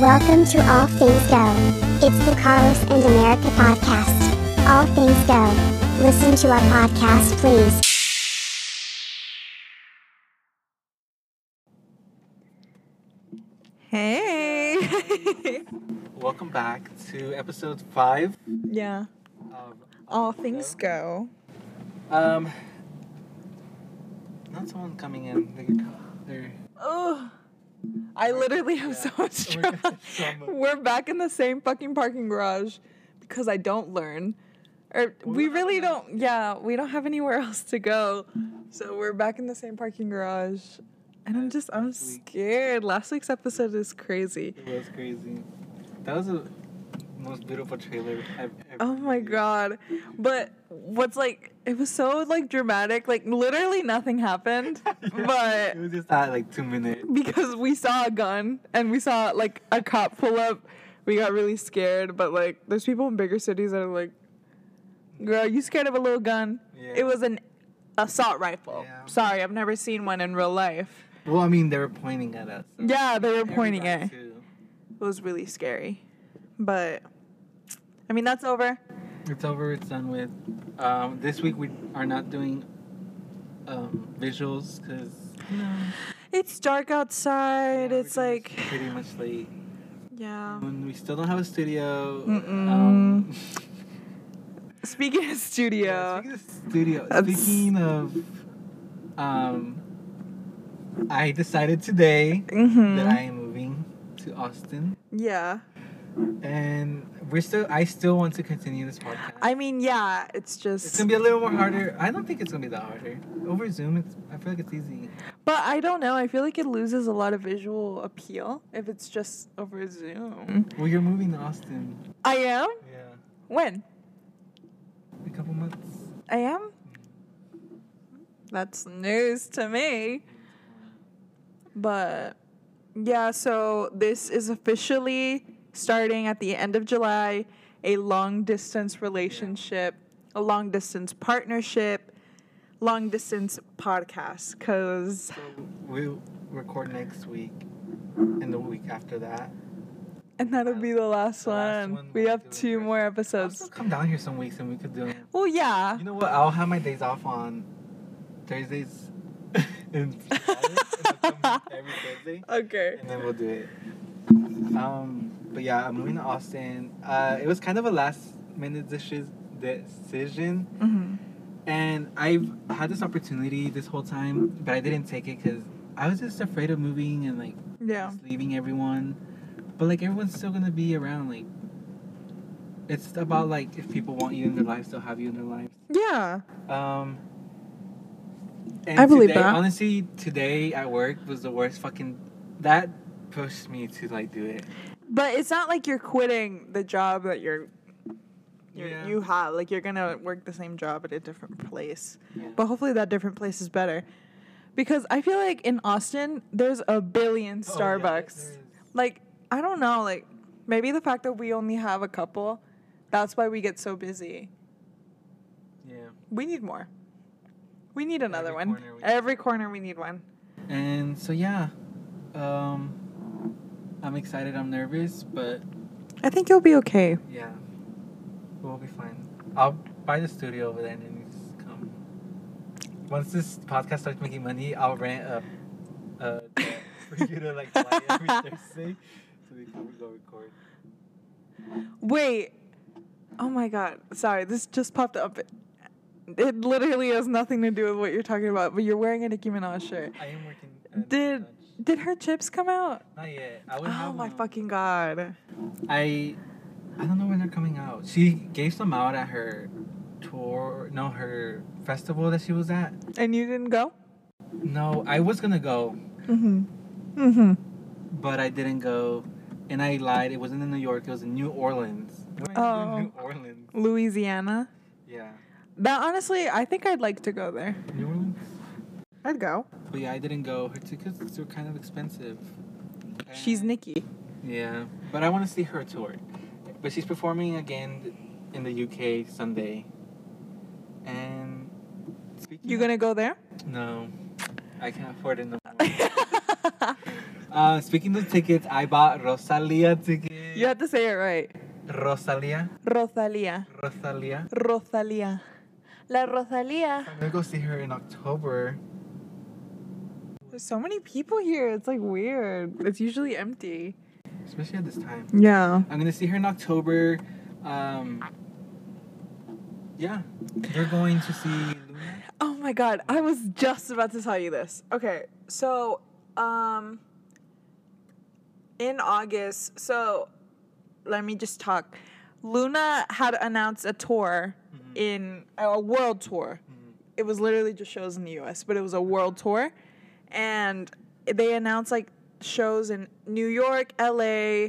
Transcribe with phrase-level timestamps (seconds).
[0.00, 1.54] Welcome to All Things Go.
[2.06, 4.68] It's the Carlos and America podcast.
[4.68, 5.74] All Things Go.
[6.04, 7.80] Listen to our podcast, please.
[13.88, 14.76] Hey.
[16.16, 19.04] Welcome back to episode five yeah.
[19.52, 19.76] of
[20.08, 21.28] All things go.
[22.10, 22.50] Um,
[24.50, 25.86] not someone coming in.
[26.26, 27.30] They're, they're Oh.
[28.16, 29.78] I literally have so much We're trouble.
[29.82, 32.78] gonna- so much- We're back in the same fucking parking garage
[33.20, 34.34] because I don't learn.
[34.94, 38.26] Or we really don't yeah, we don't have anywhere else to go.
[38.70, 40.62] So we're back in the same parking garage.
[41.26, 42.84] And I'm just I'm scared.
[42.84, 44.54] Last week's episode is crazy.
[44.66, 45.42] it was crazy.
[46.04, 46.46] That was the
[47.24, 48.76] most beautiful trailer I've ever.
[48.80, 49.24] Oh my seen.
[49.26, 49.78] god.
[50.18, 53.08] But what's like it was so like dramatic.
[53.08, 54.80] Like literally nothing happened.
[55.02, 57.02] Yeah, But it was just that like two minutes.
[57.12, 60.60] because we saw a gun and we saw like a cop pull up,
[61.04, 62.16] we got really scared.
[62.16, 64.10] But like, there's people in bigger cities that are like,
[65.24, 66.92] "Girl, you scared of a little gun?" Yeah.
[66.96, 67.40] It was an
[67.98, 68.84] assault rifle.
[68.86, 69.04] Yeah.
[69.06, 71.04] Sorry, I've never seen one in real life.
[71.26, 72.64] Well, I mean, they were pointing at us.
[72.78, 74.20] so- Yeah, they were pointing everybody it.
[74.30, 74.42] too.
[75.00, 76.02] It was really scary,
[76.58, 77.02] but
[78.08, 78.78] I mean that's over.
[79.26, 79.72] It's over.
[79.72, 80.30] It's done with.
[80.78, 82.64] Um, this week we are not doing
[83.66, 85.10] um, visuals because
[86.32, 87.92] It's dark outside.
[87.92, 89.48] it's like pretty much late.
[90.16, 90.58] yeah.
[90.58, 92.22] When we still don't have a studio.
[92.26, 93.32] Um,
[94.84, 98.14] Speaking of yeah, studio, speaking of studio, That's- speaking of,
[99.16, 99.80] um,
[101.08, 102.96] I decided today Mhm.
[102.96, 103.82] that I am moving
[104.18, 105.60] to Austin, yeah.
[106.42, 107.66] And we're still.
[107.68, 109.32] I still want to continue this podcast.
[109.42, 110.26] I mean, yeah.
[110.34, 110.86] It's just.
[110.86, 111.96] it's gonna be a little more harder.
[111.98, 113.18] I don't think it's gonna be that harder.
[113.48, 114.14] Over Zoom, it's.
[114.32, 115.08] I feel like it's easy.
[115.44, 116.14] But I don't know.
[116.14, 120.32] I feel like it loses a lot of visual appeal if it's just over Zoom.
[120.32, 120.78] Mm-hmm.
[120.78, 121.96] Well, you're moving to Austin.
[122.24, 122.68] I am?
[122.90, 122.98] Yeah,
[123.48, 123.82] When?
[125.26, 125.76] a couple months.
[126.28, 126.70] I am?
[128.52, 130.22] That's news to me.
[131.74, 132.36] But
[132.94, 135.44] yeah, so this is officially
[135.78, 137.44] starting at the end of July
[137.82, 139.94] a long distance relationship,
[140.34, 142.10] a long distance partnership,
[142.80, 144.58] long distance podcast.
[144.58, 145.34] Because So
[145.86, 147.52] we'll record next week,
[148.16, 149.50] and the week after that.
[150.38, 151.94] And that'll be the last The last one.
[151.96, 153.68] one We have two more I'll episodes.
[153.70, 155.06] come down here some weeks, and we could do.
[155.06, 155.16] it.
[155.32, 155.96] Well, yeah.
[155.98, 156.24] You know what?
[156.32, 157.62] I'll have my days off on
[158.46, 159.10] Thursdays
[159.92, 160.58] and Fridays,
[161.04, 162.96] and I'll come every Thursday, Okay.
[163.00, 163.68] and then we'll do it.
[164.76, 166.92] Um, but yeah, I'm moving to Austin.
[167.04, 168.20] Uh, it was kind of a last
[168.56, 169.28] minute deci-
[169.60, 171.14] decision, hmm
[171.66, 175.62] and I've had this opportunity this whole time, but I didn't take it because
[175.96, 178.12] I was just afraid of moving and like Yeah.
[178.28, 179.16] leaving everyone.
[179.78, 181.30] But like everyone's still gonna be around.
[181.30, 181.46] Like
[182.88, 185.44] it's about like if people want you in their lives, they'll have you in their
[185.44, 185.70] lives.
[185.88, 186.40] Yeah.
[186.68, 187.16] Um,
[188.86, 189.54] and I believe today, that.
[189.54, 192.18] Honestly, today at work was the worst fucking.
[192.60, 192.90] That
[193.30, 194.64] pushed me to like do it.
[195.10, 197.68] But it's not like you're quitting the job that you're,
[198.74, 199.06] you're Yeah.
[199.06, 199.54] you have.
[199.54, 202.18] Like you're gonna work the same job at a different place.
[202.34, 202.48] Yeah.
[202.56, 204.04] But hopefully that different place is better.
[204.74, 208.02] Because I feel like in Austin there's a billion yeah, Starbucks.
[208.02, 208.58] there is.
[208.94, 209.20] like
[209.52, 210.26] I don't know, like
[210.66, 212.60] maybe the fact that we only have a couple,
[213.10, 214.48] that's why we get so busy.
[215.86, 215.96] Yeah.
[216.30, 216.88] We need more.
[217.94, 218.68] We need another Every one.
[218.82, 220.22] corner Every corner we need one.
[220.68, 221.68] And so yeah,
[222.34, 222.92] um,
[224.04, 224.54] I'm excited.
[224.54, 225.62] I'm nervous, but
[226.22, 227.16] I think you'll be okay.
[227.32, 227.50] yeah,
[228.60, 229.16] we'll be fine.
[229.56, 229.72] I'll
[230.04, 231.90] buy the studio over there and then you just come.
[233.08, 235.42] Once this podcast starts making money, I'll rent a,
[236.20, 236.78] a jet
[237.08, 238.96] for you to like fly every Thursday
[239.48, 240.50] so we can go record.
[242.02, 242.50] Wait.
[243.38, 244.00] Oh my god.
[244.12, 245.38] Sorry, this just popped up.
[246.26, 249.30] It literally has nothing to do with what you're talking about, but you're wearing a
[249.30, 250.12] Nicki Minaj shirt.
[250.20, 250.68] I am working.
[250.92, 251.46] at Did.
[251.82, 253.02] Did her chips come out?
[253.16, 253.62] Not yet.
[253.68, 254.30] I would Oh my one.
[254.30, 255.36] fucking god.
[255.88, 256.36] I
[256.98, 258.06] I don't know when they're coming out.
[258.06, 259.68] She gave some out at her
[260.20, 260.88] tour.
[260.92, 262.92] No, her festival that she was at.
[263.18, 263.92] And you didn't go?
[264.52, 265.96] No, I was gonna go,
[266.28, 266.64] Mm-hmm.
[267.20, 267.52] Mm-hmm.
[268.20, 269.24] but I didn't go,
[269.68, 270.30] and I lied.
[270.32, 271.04] It wasn't in New York.
[271.06, 272.12] It was in New Orleans.
[272.38, 272.98] Why are you doing Oh.
[272.98, 273.70] New Orleans.
[273.74, 274.68] Louisiana.
[275.08, 275.30] Yeah,
[275.78, 277.74] That honestly, I think I'd like to go there.
[277.94, 278.38] New Orleans.
[279.24, 279.66] I'd go.
[279.90, 280.68] But yeah, I didn't go.
[280.68, 282.36] Her tickets were kind of expensive.
[283.32, 284.04] She's Nicki.
[284.44, 286.16] Yeah, but I want to see her tour.
[286.82, 288.14] But she's performing again
[288.52, 289.86] in the UK Sunday.
[291.06, 291.70] And
[292.62, 293.36] You gonna go there?
[293.66, 294.08] No,
[294.80, 295.58] I can't afford it no
[297.52, 300.34] uh, speaking of tickets, I bought Rosalia tickets.
[300.54, 301.50] You have to say it right.
[301.88, 302.68] Rosalia.
[302.84, 303.66] Rosalia.
[303.82, 304.48] Rosalia.
[304.52, 305.42] Rosalia.
[306.08, 307.06] La Rosalia.
[307.08, 308.76] I'm gonna go see her in October.
[310.54, 311.70] There's so many people here.
[311.70, 312.86] It's like weird.
[312.86, 313.96] It's usually empty.
[314.46, 315.26] Especially at this time.
[315.32, 315.82] Yeah.
[315.90, 317.18] I'm gonna see her in October.
[317.64, 318.24] Um,
[319.98, 320.22] yeah,
[320.54, 322.22] they're going to see LOONA.
[322.40, 324.84] Oh my god, I was just about to tell you this.
[324.92, 326.00] Okay, so
[326.36, 327.00] um
[328.78, 330.28] in August, so
[331.04, 331.96] let me just talk.
[332.44, 334.54] LOONA had announced a tour
[334.94, 336.60] in a world tour.
[337.16, 339.72] It was literally just shows in the US, but it was a world tour.
[340.28, 340.90] And
[341.24, 342.08] they announced like
[342.40, 344.68] shows in New York, LA,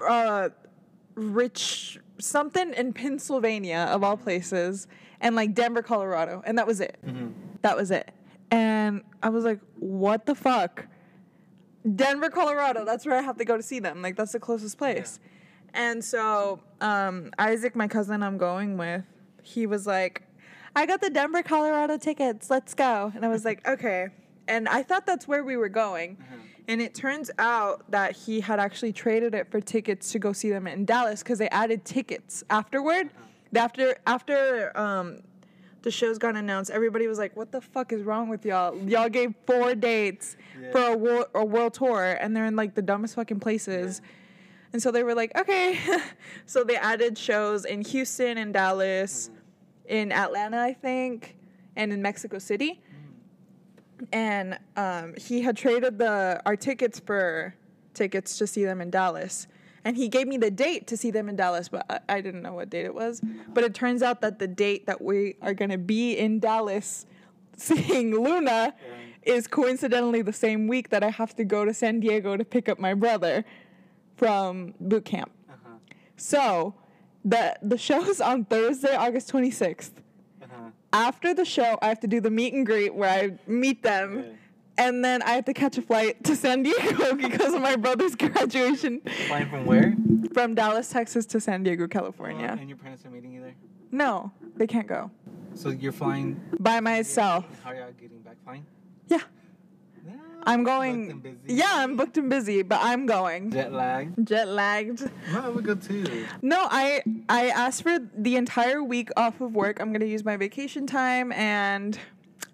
[0.00, 0.48] uh
[1.14, 4.86] rich something in Pennsylvania of all places
[5.20, 6.96] and like Denver, Colorado, and that was it.
[7.04, 7.28] Mm-hmm.
[7.62, 8.10] That was it.
[8.50, 10.86] And I was like, what the fuck?
[11.96, 14.02] Denver, Colorado, that's where I have to go to see them.
[14.02, 15.18] Like that's the closest place.
[15.74, 19.04] And so um, Isaac, my cousin I'm going with,
[19.42, 20.22] he was like,
[20.76, 22.50] I got the Denver, Colorado tickets.
[22.50, 23.12] Let's go.
[23.14, 24.08] And I was like, okay.
[24.46, 26.16] And I thought that's where we were going.
[26.16, 26.34] Mm-hmm.
[26.68, 30.50] And it turns out that he had actually traded it for tickets to go see
[30.50, 33.06] them in Dallas because they added tickets afterward.
[33.06, 33.24] Uh-huh.
[33.64, 35.22] After after um,
[35.80, 38.76] the shows got announced, everybody was like, "What the fuck is wrong with y'all?
[38.86, 40.72] Y'all gave four dates Yeah.
[40.72, 44.02] for a world, a world tour, and they're in like the dumbest fucking places."
[44.74, 45.78] And so they were like, "Okay."
[46.46, 49.37] so they added shows in Houston and Dallas, mm-hmm.
[49.88, 51.36] In Atlanta, I think,
[51.74, 52.80] and in Mexico City
[54.12, 57.54] and um, he had traded the our tickets for
[57.94, 59.46] tickets to see them in Dallas.
[59.84, 62.42] And he gave me the date to see them in Dallas, but I, I didn't
[62.42, 63.22] know what date it was.
[63.54, 67.06] But it turns out that the date that we are going to be in Dallas
[67.56, 68.74] seeing LOONA
[69.22, 72.68] is coincidentally the same week that I have to go to San Diego to pick
[72.68, 73.44] up my brother
[74.16, 75.30] from boot camp.
[75.48, 75.78] Uh-huh.
[76.16, 76.74] So
[77.28, 79.90] the the show's on Thursday, August 26th
[80.42, 80.70] Uh-huh.
[80.92, 84.08] after the show, I have to do the meet and greet where I meet them.
[84.18, 84.32] Yeah.
[84.86, 88.14] And then I have to catch a flight to San Diego because of my brother's
[88.14, 89.96] graduation Flying from where?
[90.32, 92.56] from Dallas, Texas to San Diego, California.
[92.60, 93.56] and your parents are meeting you there.
[93.90, 95.10] No, they can't go.
[95.54, 96.40] So you're flying.
[96.60, 97.44] By myself.
[97.64, 98.36] How are y'all getting back?
[98.44, 98.64] Flying.
[99.08, 99.22] Yeah.
[100.48, 101.10] I'm booked going.
[101.10, 101.38] and busy.
[101.60, 103.50] Yeah, I'm booked and busy, but I'm going.
[103.50, 104.12] Jet lag.
[104.26, 105.10] Jet lagged.
[105.32, 106.26] No, I would go too.
[106.42, 109.80] No, I I asked for the entire week off of work.
[109.80, 111.98] I'm gonna use my vacation time, and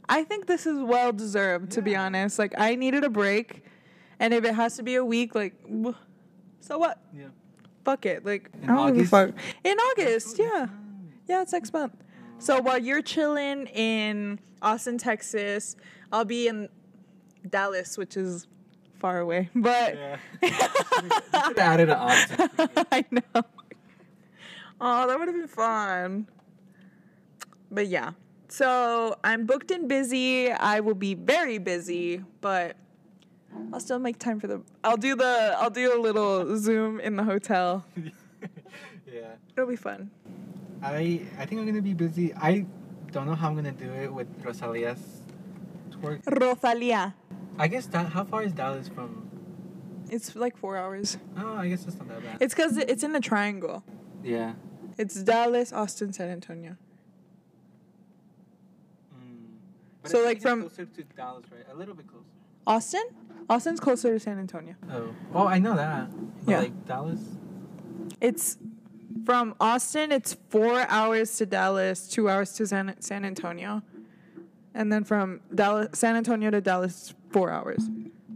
[0.09, 1.73] I think this is well deserved.
[1.73, 3.65] To be honest, like I needed a break,
[4.19, 5.55] and if it has to be a week, like,
[6.61, 6.99] so what?
[7.17, 7.27] Yeah.
[7.85, 8.25] Fuck it.
[8.25, 9.37] Like In I don't give a August?
[9.37, 9.55] fuck.
[9.63, 10.67] In August, yeah,
[11.29, 11.95] yeah, it's next month.
[12.39, 15.77] So while you're chilling in Austin, Texas,
[16.11, 16.69] I'll be in
[17.49, 18.47] Dallas, which is
[18.99, 19.95] far away, but.
[19.95, 20.17] Yeah.
[20.43, 20.51] you
[21.45, 22.49] could add it to Austin.
[22.91, 23.43] I know.
[24.81, 26.27] Oh, that would have been fun.
[27.71, 28.13] But yeah.
[28.49, 30.51] So I'm booked and busy.
[30.53, 32.77] I will be very busy, but
[33.73, 37.17] I'll still make time for the I'll do the I'll do a little Zoom in
[37.17, 37.85] the hotel.
[37.97, 39.35] yeah.
[39.57, 40.11] It'll be fun.
[40.83, 42.35] I I think I'm gonna be busy.
[42.35, 42.67] I
[43.11, 45.23] don't know how I'm gonna do it with Rosalia's
[45.91, 46.21] tour.
[46.27, 47.15] Rosalia.
[47.59, 49.29] I guess that how far is Dallas from?
[50.11, 51.17] It's like four hours.
[51.37, 52.37] Oh, I guess it's not that bad.
[52.41, 53.83] It's because it's in a triangle.
[54.23, 54.55] yeah.
[54.97, 56.77] It's Dallas, Austin, San Antonio.
[59.13, 59.47] Mm.
[60.03, 61.65] But So, I like, from- closer to Dallas, right?
[61.73, 62.25] A little bit closer.
[62.67, 63.03] Austin?
[63.51, 64.75] Austin's closer to San Antonio.
[64.91, 66.09] Oh, oh, I know that.
[66.45, 66.59] But Yeah.
[66.61, 67.21] Like Dallas.
[68.21, 68.57] It's
[69.25, 70.13] from Austin.
[70.13, 73.83] It's four hours to Dallas, two hours to San, San Antonio,
[74.75, 77.91] and then from Dallas, San Antonio to Dallas, it's four hours,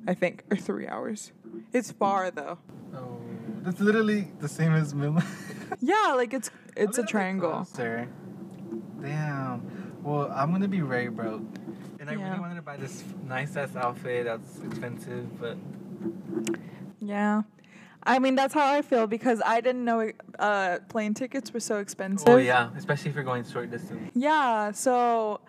[0.07, 1.33] I think, or three hours.
[1.73, 2.59] It's far though.
[2.95, 3.21] Oh,
[3.63, 5.27] that's literally the same as Midland.
[5.81, 7.53] Yeah, like it's it's a bit triangle.
[7.65, 8.09] closer.
[9.01, 9.63] Damn.
[10.03, 11.43] Well, I'm gonna be very broke.
[12.01, 12.27] And I Yeah.
[12.27, 15.57] really wanted to buy this nice ass outfit that's expensive, but
[17.01, 17.43] Yeah,
[18.03, 21.79] I mean that's how I feel because I didn't know uh, plane tickets were so
[21.79, 22.27] expensive.
[22.29, 24.11] oh yeah, especially if you're going short distance.
[24.15, 25.41] Yeah, so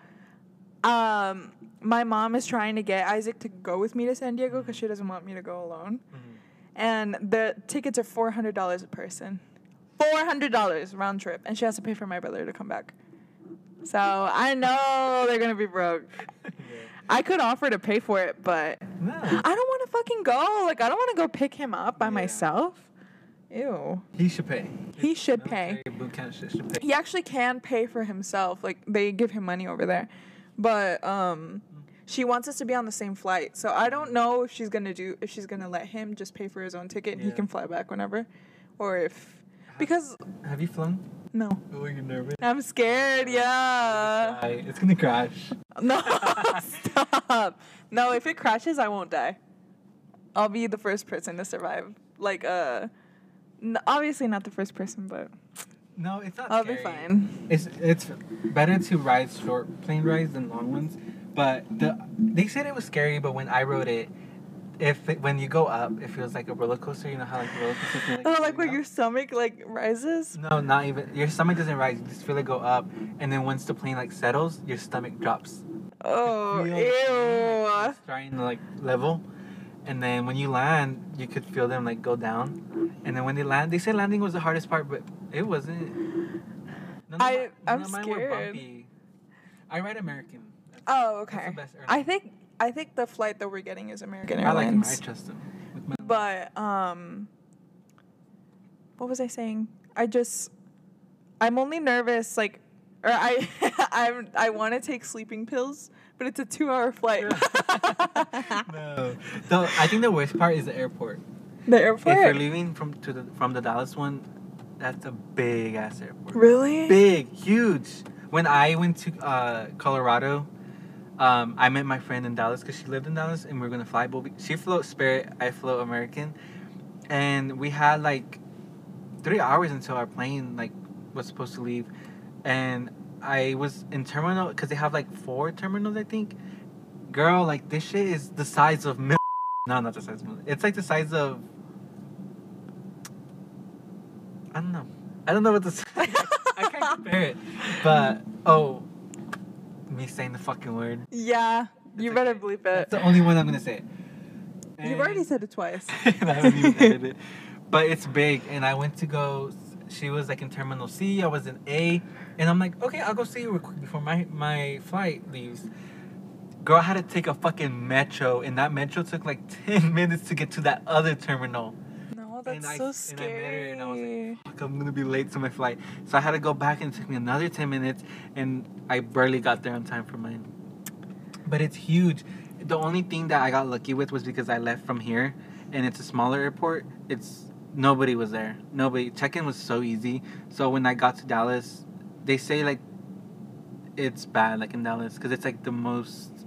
[0.84, 1.52] um
[1.82, 4.76] my mom is trying to get Isaac to go with me to San Diego because
[4.76, 6.00] she doesn't want me to go alone.
[6.76, 9.40] And the tickets are four hundred dollars a person.
[9.98, 11.40] Four hundred dollars round trip.
[11.44, 12.94] And she has to pay for my brother to come back.
[13.84, 16.04] So I know they're gonna be broke.
[17.08, 19.12] I could offer to pay for it, but No.
[19.14, 20.62] I don't wanna fucking go.
[20.66, 22.10] Like I don't wanna go pick him up by Yeah.
[22.10, 22.74] myself.
[23.50, 24.00] Ew.
[24.16, 24.70] He should pay.
[24.96, 25.82] He should pay.
[25.98, 26.86] Boot camp should, should pay.
[26.86, 28.62] He actually can pay for himself.
[28.62, 30.08] Like they give him money over there.
[30.56, 31.62] But um
[32.10, 33.56] she wants us to be on the same flight.
[33.56, 36.48] So I don't know if she's gonna do if she's gonna let him just pay
[36.48, 38.26] for his own ticket and he can fly back whenever.
[38.78, 39.14] Or if
[39.78, 40.98] because Have you flown?
[41.32, 41.48] no.
[41.72, 42.34] Oh, you're nervous.
[42.42, 44.44] I'm scared, yeah.
[44.44, 45.52] It's gonna crash.
[45.80, 45.98] No,
[46.60, 47.58] stop.
[47.90, 49.38] No, if it crashes, I won't die.
[50.36, 51.94] I'll be the first person to survive.
[52.18, 52.88] Like, uh,
[53.62, 55.28] n- obviously not the first person, but
[55.96, 56.50] No, it's not.
[56.50, 57.46] I'll be fine.
[57.48, 58.06] It's it's
[58.44, 60.98] better to ride short plane rides than long ones.
[61.34, 64.08] But the they said it was scary, but when I rode it,
[64.78, 67.08] if it, when you go up, it feels like a roller coaster.
[67.10, 68.26] You know how like roller coaster feel like.
[68.26, 68.72] Oh, like where up?
[68.72, 70.36] your stomach like rises.
[70.36, 71.10] No, not even.
[71.14, 71.98] Your stomach doesn't rise.
[71.98, 72.86] You just feel it go up,
[73.20, 75.62] and then once the plane like settles, your stomach drops.
[76.04, 77.94] Oh, Feel the like, ew.
[78.04, 79.22] starting to like level,
[79.86, 83.34] and then when you land, you could feel them like go down, and then when
[83.36, 85.92] they land, they said landing was the hardest part, but it wasn't.
[87.10, 88.52] None of I- my- none I'm of mine were scared.
[88.54, 88.86] bumpy.
[89.70, 90.40] I ride American.
[90.86, 91.54] Oh, okay.
[91.88, 94.66] I think I think the flight that we're getting is American I like.
[94.66, 95.00] I Airlines.
[95.00, 95.40] trust them.
[95.86, 97.28] My- But um,
[98.98, 99.68] what was I saying?
[99.96, 100.50] I just
[101.40, 102.60] I'm only nervous like
[103.02, 103.48] or I
[103.92, 107.22] I'm I want to take sleeping pills, but it's a 2-hour flight.
[108.72, 109.16] no.
[109.48, 111.20] Though I think the worst part is the airport.
[111.66, 112.16] the airport.
[112.18, 114.22] If you're leaving from to the from the Dallas one,
[114.78, 116.34] that's a big ass airport.
[116.34, 116.88] Really?
[116.88, 117.88] Big, huge.
[118.30, 120.46] When I went to uh, Colorado,
[121.20, 123.70] um, I met my friend in Dallas because she lived in Dallas, and we are
[123.70, 124.06] gonna fly.
[124.06, 126.34] But we, she flew Spirit, I flew American,
[127.10, 128.40] and we had like
[129.22, 130.72] three hours until our plane like
[131.12, 131.84] was supposed to leave,
[132.42, 136.36] and I was in terminal because they have like four terminals, I think.
[137.12, 139.16] Girl, like this shit is the size of no,
[139.66, 141.38] not the size of It's like the size of
[144.54, 144.86] I don't know.
[145.26, 145.84] I don't know what say.
[145.96, 147.36] I can't compare it.
[147.84, 148.84] But oh,
[149.90, 151.06] me saying the fucking word.
[151.10, 151.66] Yeah.
[151.98, 152.38] You It's better okay.
[152.38, 152.64] believe it.
[152.64, 153.82] That's the only one I'm gonna say.
[154.82, 155.86] You've already said it twice.
[156.04, 157.16] and I haven't even edited it.
[157.70, 159.52] But it's big, and I went to go.
[159.88, 161.22] She was like in Terminal C.
[161.22, 162.00] I was in A,
[162.38, 165.68] and I'm like, okay, I'll go see you real quick before my my flight leaves.
[166.64, 170.28] Girl, I had to take a fucking metro, and that metro took like ten minutes
[170.28, 171.74] to get to that other terminal.
[172.40, 174.28] Oh, no, that's and I, so And I met her, and I was scary.
[174.30, 175.78] like, fuck, I'm gonna be late to my flight.
[176.06, 178.02] So I had to go back, and it took me another ten minutes,
[178.34, 180.50] and I barely got there on time for mine.
[181.46, 182.24] But it's huge.
[182.60, 185.34] The only thing that I got lucky with was because I left from here,
[185.72, 186.86] and it's a smaller airport.
[187.08, 187.44] It's
[187.74, 188.56] nobody was there.
[188.72, 189.10] Nobody.
[189.10, 190.22] Check-in was so easy.
[190.48, 191.84] So when I got to Dallas,
[192.24, 192.80] they say like
[193.96, 196.46] it's bad, like in Dallas, because it's like the most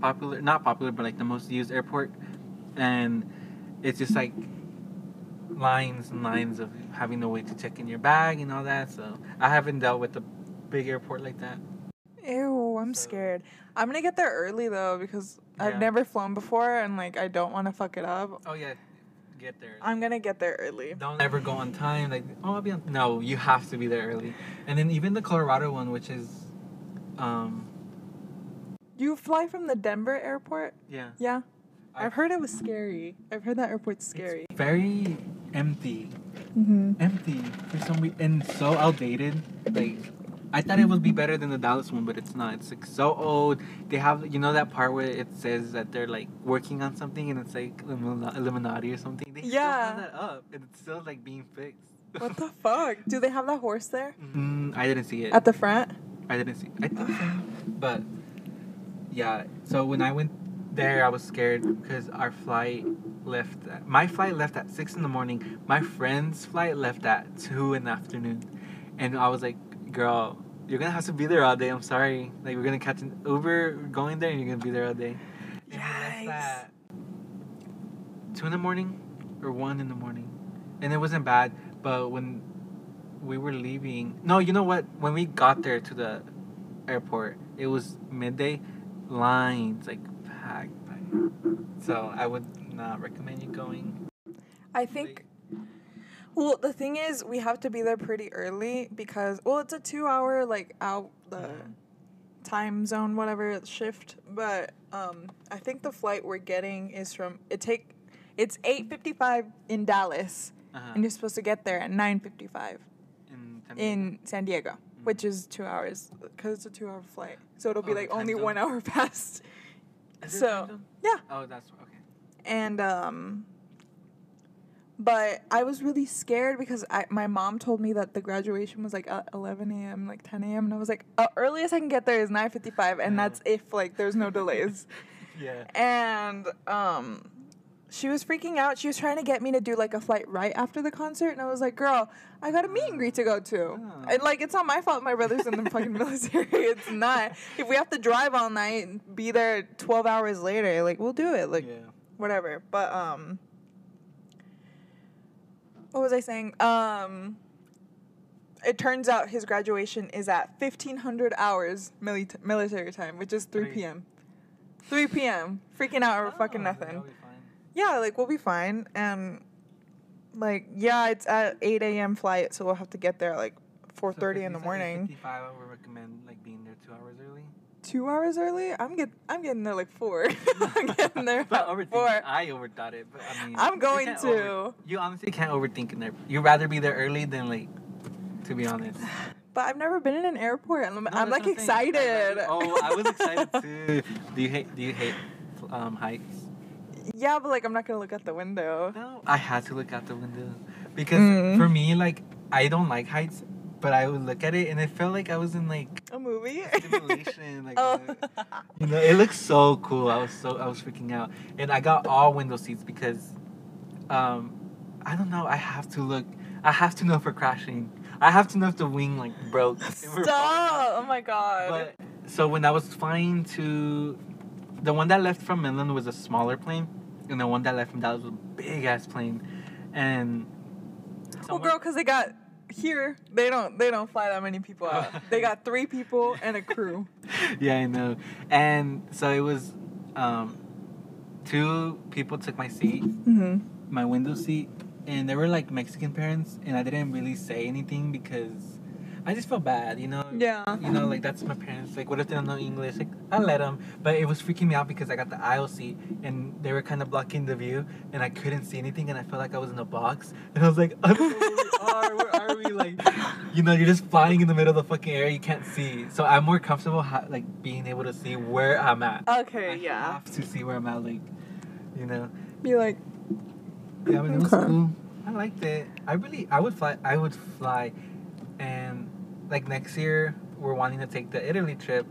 [0.00, 2.12] popular, not popular, but like the most used airport,
[2.76, 3.28] and
[3.82, 4.32] it's just like
[5.62, 8.90] lines and lines of having to wait to check in your bag and all that.
[8.90, 11.58] So I haven't dealt with a big airport like that.
[12.26, 13.42] Ew, I'm So- scared.
[13.74, 17.52] I'm gonna get there early though because I've never flown before and like I don't
[17.52, 18.42] want to fuck it up.
[18.46, 18.74] Oh yeah,
[19.38, 19.76] get there.
[19.80, 20.94] I'm gonna get there early.
[20.98, 22.10] Don't ever go on time.
[22.10, 22.82] Like oh, I'll be on.
[22.88, 24.34] No, you have to be there early.
[24.66, 26.28] And then even the Colorado one, which is,
[27.18, 27.66] um,
[28.98, 30.74] You fly from the Denver airport?
[30.88, 31.40] yeah, Yeah.
[31.94, 33.14] I've heard it was scary.
[33.30, 34.46] I've heard that airport's it's scary.
[34.54, 35.16] very
[35.54, 36.08] empty.
[36.58, 36.92] Mm-hmm.
[37.00, 37.38] empty
[37.70, 39.40] for some reason and so outdated.
[39.74, 39.96] Like
[40.52, 42.54] I thought it would be better than the Dallas one, but it's not.
[42.54, 43.60] It's like so old.
[43.88, 47.30] They have you know that part where it says that they're like working on something
[47.30, 49.32] and it's like Illumina- Illuminati or something.
[49.32, 49.86] They still Yeah.
[49.88, 51.88] have that up and it's still like being fixed.
[52.18, 52.98] What the fuck?
[53.08, 55.32] Do they have that horse there Mm, I didn't see it.
[55.32, 55.92] at the front?
[56.28, 56.66] I didn't see.
[56.66, 56.72] It.
[56.84, 57.24] I think so.
[57.66, 58.02] But
[59.10, 60.30] yeah, so when I went
[60.74, 62.84] there, I was scared because our flight
[63.24, 63.66] left.
[63.68, 65.58] At, my flight left at six in the morning.
[65.66, 68.42] My friend's flight left at two in the afternoon,
[68.98, 69.56] and I was like,
[69.92, 71.68] "Girl, you're gonna have to be there all day.
[71.68, 72.32] I'm sorry.
[72.42, 75.16] Like we're gonna catch an Uber going there, and you're gonna be there all day."
[75.70, 76.28] And we left Yikes.
[76.28, 76.70] at
[78.34, 79.00] two in the morning
[79.42, 80.30] or one in the morning,
[80.80, 81.52] and it wasn't bad.
[81.82, 82.42] But when
[83.22, 84.86] we were leaving, no, you know what?
[84.98, 86.22] When we got there to the
[86.88, 88.60] airport, it was midday.
[89.08, 89.98] Lines like
[91.80, 92.44] So I would
[92.74, 94.08] not recommend you going.
[94.74, 95.24] I think.
[96.34, 99.80] Well, the thing is, we have to be there pretty early because well, it's a
[99.80, 101.72] two-hour like out the Mhm.
[102.44, 104.16] time zone, whatever shift.
[104.30, 107.88] But um, I think the flight we're getting is from it take.
[108.38, 110.92] It's eight fifty-five in Dallas, Uh-huh.
[110.94, 112.78] and you're supposed to get there at nine fifty-five
[113.30, 113.82] in, San Diego.
[113.92, 117.38] in San Diego, which is two hours because it's a two-hour flight.
[117.58, 118.42] So it'll be Oh, like only zone?
[118.42, 119.42] one hour past.
[120.28, 120.80] So-?
[121.02, 121.16] Yeah.
[121.30, 121.98] Oh, that's okay.
[122.44, 123.44] And um
[124.98, 128.92] But I was really scared because I, my mom told me that the graduation was
[128.92, 130.66] like at 11 a.m., like 10 a.m.
[130.66, 133.00] And I was like, uh, earliest I can get there is 9.55.
[133.04, 133.28] And Yeah.
[133.28, 134.86] that's if like there's no delays.
[135.40, 135.64] Yeah.
[135.74, 137.30] and um,
[137.92, 138.78] she was freaking out.
[138.78, 141.28] She was trying to get me to do like a flight right after the concert.
[141.28, 143.62] And I was like, girl, I got a meet and greet to go to.
[143.62, 144.04] Oh.
[144.08, 146.48] And like, it's not my fault my brother's in the fucking military.
[146.50, 147.32] It's not.
[147.58, 151.12] If we have to drive all night and be there 12 hours later, like, we'll
[151.12, 151.50] do it.
[151.50, 151.74] Like, yeah.
[152.16, 152.62] whatever.
[152.70, 153.38] But um
[155.90, 156.54] what was I saying?
[156.60, 157.36] Um
[158.64, 163.66] it turns out his graduation is at 1500 hours mili- military time, which is 3
[163.66, 164.06] p.m.
[164.88, 165.60] 3 p.m.
[165.78, 167.02] Freaking out over fucking Oh, nothing.
[167.74, 167.92] That'll be fine.
[167.94, 169.40] Yeah, like we'll be fine and
[170.34, 172.14] like yeah, it's at 8 a.m.
[172.16, 173.54] flight, so we'll have to get there like
[174.00, 175.08] 4:30 So in the if it's at morning.
[175.08, 177.42] 8:55, I would recommend like being there two hours early.
[177.82, 178.72] Two hours early?
[178.78, 180.28] I'm get I'm getting there like four.
[180.60, 182.08] I'm getting there at four.
[182.24, 184.28] I overthought it, but I mean, I'm going can't to.
[184.28, 186.12] over- you honestly can't overthink in there.
[186.28, 187.68] You'd rather be there early than late,
[188.44, 188.98] to be honest.
[189.54, 190.86] But I've never been in an airport.
[190.86, 192.38] I'm, No, I'm like excited.
[192.48, 194.02] Oh, I was excited too.
[194.34, 194.74] Do you hate?
[194.74, 195.14] Do you hate
[195.70, 196.41] um, heights?
[197.14, 198.92] Yeah, but like I'm not gonna look out the window.
[198.94, 200.54] No, I had to look out the window
[200.94, 201.56] because Mm.
[201.56, 203.42] for me, like, I don't like heights,
[203.80, 206.18] but I would look at it and it felt like I was in like A
[206.18, 206.62] movie.
[206.80, 207.64] simulation.
[207.64, 208.00] Like, oh.
[208.78, 210.08] you know, it looks so cool.
[210.10, 213.30] I was so I was freaking out, and I got all window seats because,
[214.10, 214.52] um,
[215.04, 215.46] I don't know.
[215.46, 216.26] I have to look.
[216.64, 217.90] I have to know if we're crashing.
[218.20, 219.80] I have to know if the wing like broke.
[219.80, 220.68] if we're falling out.
[220.70, 221.02] Stop!
[221.02, 221.68] Oh my god.
[221.70, 224.16] But so when I was flying to,
[224.82, 226.88] the one that left from Midland was a smaller plane,
[227.28, 229.42] and the one that left from Dallas was a big ass plane,
[229.92, 230.46] and.
[231.48, 232.32] well, girl, because they got
[232.72, 235.12] here, they don't they don't fly that many people out.
[235.30, 237.06] they got three people and a crew.
[237.60, 238.16] yeah, I know.
[238.50, 239.74] And so it was,
[240.16, 240.56] um,
[241.44, 243.58] two people took my seat, Mm-hmm.
[243.94, 244.68] my window seat,
[245.06, 248.71] and they were like Mexican parents, and I didn't really say anything because
[249.24, 250.24] I just felt bad, you know.
[250.36, 250.64] Yeah.
[250.80, 251.96] You know, like that's my parents.
[251.96, 252.96] Like, what if they don't know English?
[252.96, 255.68] Like, I let them, but it was freaking me out because I got the aisle
[255.68, 259.18] seat and they were kind of blocking the view, and I couldn't see anything, and
[259.18, 261.38] I felt like I was in a box, and I was like, I don't know
[261.38, 262.16] where we are.
[262.16, 262.64] Where are we?
[262.72, 263.00] Like,
[263.54, 265.28] you know, you're just flying in the middle of the fucking air.
[265.28, 266.08] You can't see.
[266.10, 269.22] So I'm more comfortable ha- like being able to see where I'm at.
[269.28, 270.12] Okay, I yeah.
[270.14, 271.04] have to see where I'm at.
[271.04, 271.20] Like,
[271.96, 272.28] you know.
[272.62, 272.96] Be like,
[274.08, 274.66] Yeah, I mean, it was Okay.
[274.66, 274.90] cool.
[275.26, 275.86] I liked it.
[276.08, 276.96] I really, I would fly.
[277.04, 277.92] I would fly,
[279.52, 282.06] like next year, we're wanting to take the Italy trip.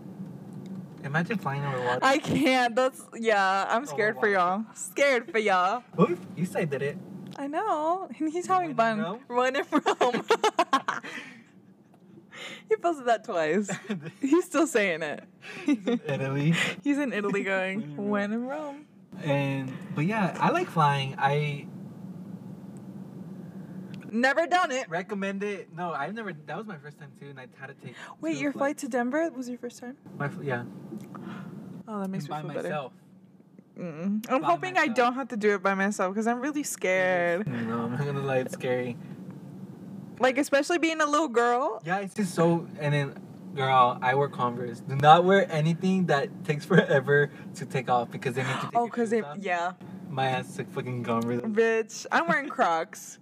[1.03, 1.99] Imagine flying over water.
[2.03, 2.75] I can't.
[2.75, 3.65] That's yeah.
[3.67, 4.63] I'm scared for y'all.
[4.75, 5.83] Scared for y'all.
[5.97, 6.97] Oh, you said did it.
[7.37, 8.07] I know.
[8.19, 8.99] And he's You having fun.
[8.99, 9.19] Rome?
[9.27, 10.23] When in Rome.
[12.69, 13.71] he posted that twice.
[14.21, 15.23] He's still saying it.
[15.65, 16.53] Italy.
[16.83, 18.85] He's in Italy going, when in Rome.
[19.23, 21.15] And but yeah, I like flying.
[21.17, 21.65] I
[24.13, 24.89] Never done it.
[24.89, 25.69] recommend it.
[25.75, 26.33] No, I've never.
[26.33, 27.95] That was my first time too, and I had to take.
[28.19, 28.81] Wait, your flight flights.
[28.83, 29.95] to Denver was your first time?
[30.19, 30.63] My fl- yeah.
[31.87, 32.93] Oh, that makes me by feel myself.
[33.77, 33.87] better.
[33.89, 34.25] Mm.
[34.29, 37.47] I'm By hoping I don't have to do it by myself because I'm really scared.
[37.47, 38.37] No, I'm not gonna lie.
[38.39, 38.97] It's scary.
[40.19, 41.81] Like, especially being a little girl.
[41.85, 42.67] Yeah, it's just so.
[42.79, 43.15] And then,
[43.55, 44.81] girl, I wear Converse.
[44.81, 48.69] Do not wear anything that takes forever to take off because then you to take
[48.75, 49.37] Oh, because off.
[49.39, 49.71] yeah.
[50.09, 51.41] My ass took fucking Converse.
[51.43, 53.17] Bitch, I'm wearing Crocs.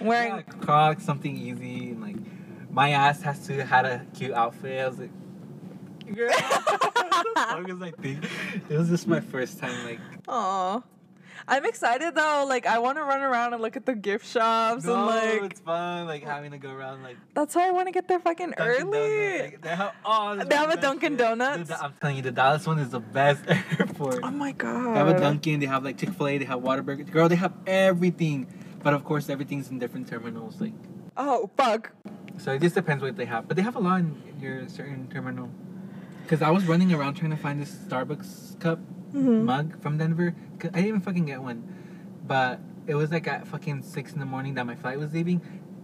[0.00, 2.16] Wearing, Yeah, Crocs, something easy, and like
[2.70, 4.80] my ass has to had a cute outfit.
[4.84, 5.10] I was like,
[6.14, 8.20] girl, fuck I thinking?
[8.68, 10.00] It was just my first time, like.
[10.28, 10.82] Aw.
[11.48, 12.44] I'm excited though.
[12.48, 15.06] Like, I want to run around and look at the gift shops No, and
[15.42, 15.52] like.
[15.52, 18.18] it's fun, like having to go around like That's why I want to get there
[18.18, 19.38] fucking Dunkin' early.
[19.42, 21.16] Like, they have, oh, They have a Dunkin'.
[21.16, 21.68] Donuts?
[21.68, 23.44] The- I'm telling you, the Dallas one is the best
[23.78, 24.20] airport.
[24.24, 24.94] oh my god.
[24.94, 27.08] They have a Dunkin', they have like Chick Fil A, they have Whataburger.
[27.08, 28.46] Girl, they have everything,
[28.86, 30.60] but of course everything's in different terminals.
[30.60, 30.72] Like,
[31.16, 31.90] Oh fuck.
[32.38, 33.48] so it just depends what they have.
[33.48, 35.48] But they have a lot in your certain terminal.
[36.28, 38.78] Cause I was running around trying to find this Starbucks cup
[39.12, 39.42] Mhm.
[39.42, 40.36] mug from Denver.
[40.62, 41.64] I didn't even fucking get one,
[42.28, 45.40] but it was like at fucking six in the morning that my flight was leaving.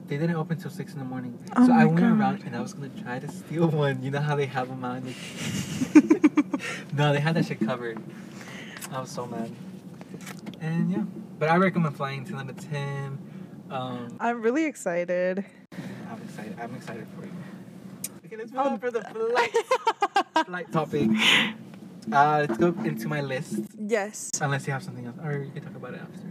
[0.06, 2.20] They didn't open till six in the morning, Oh so I went God.
[2.20, 4.00] around and I was gonna try to steal one.
[4.00, 5.02] You know how they have them out.
[5.04, 5.16] Like,
[6.94, 7.98] no, they had that shit covered.
[8.92, 9.50] I was so mad.
[10.60, 11.04] And yeah,
[11.42, 13.18] but I recommend flying to limit ten.
[13.68, 15.44] Um, I'm really excited.
[16.08, 16.56] I'm excited.
[16.62, 17.32] I'm excited for you.
[18.26, 19.00] Okay, let's move Um, on for the
[20.36, 21.10] flight, flight topic.
[22.12, 23.54] Uh, let's go into my list.
[23.76, 24.30] yes.
[24.40, 26.28] Unless you have something else, or you can talk about it after.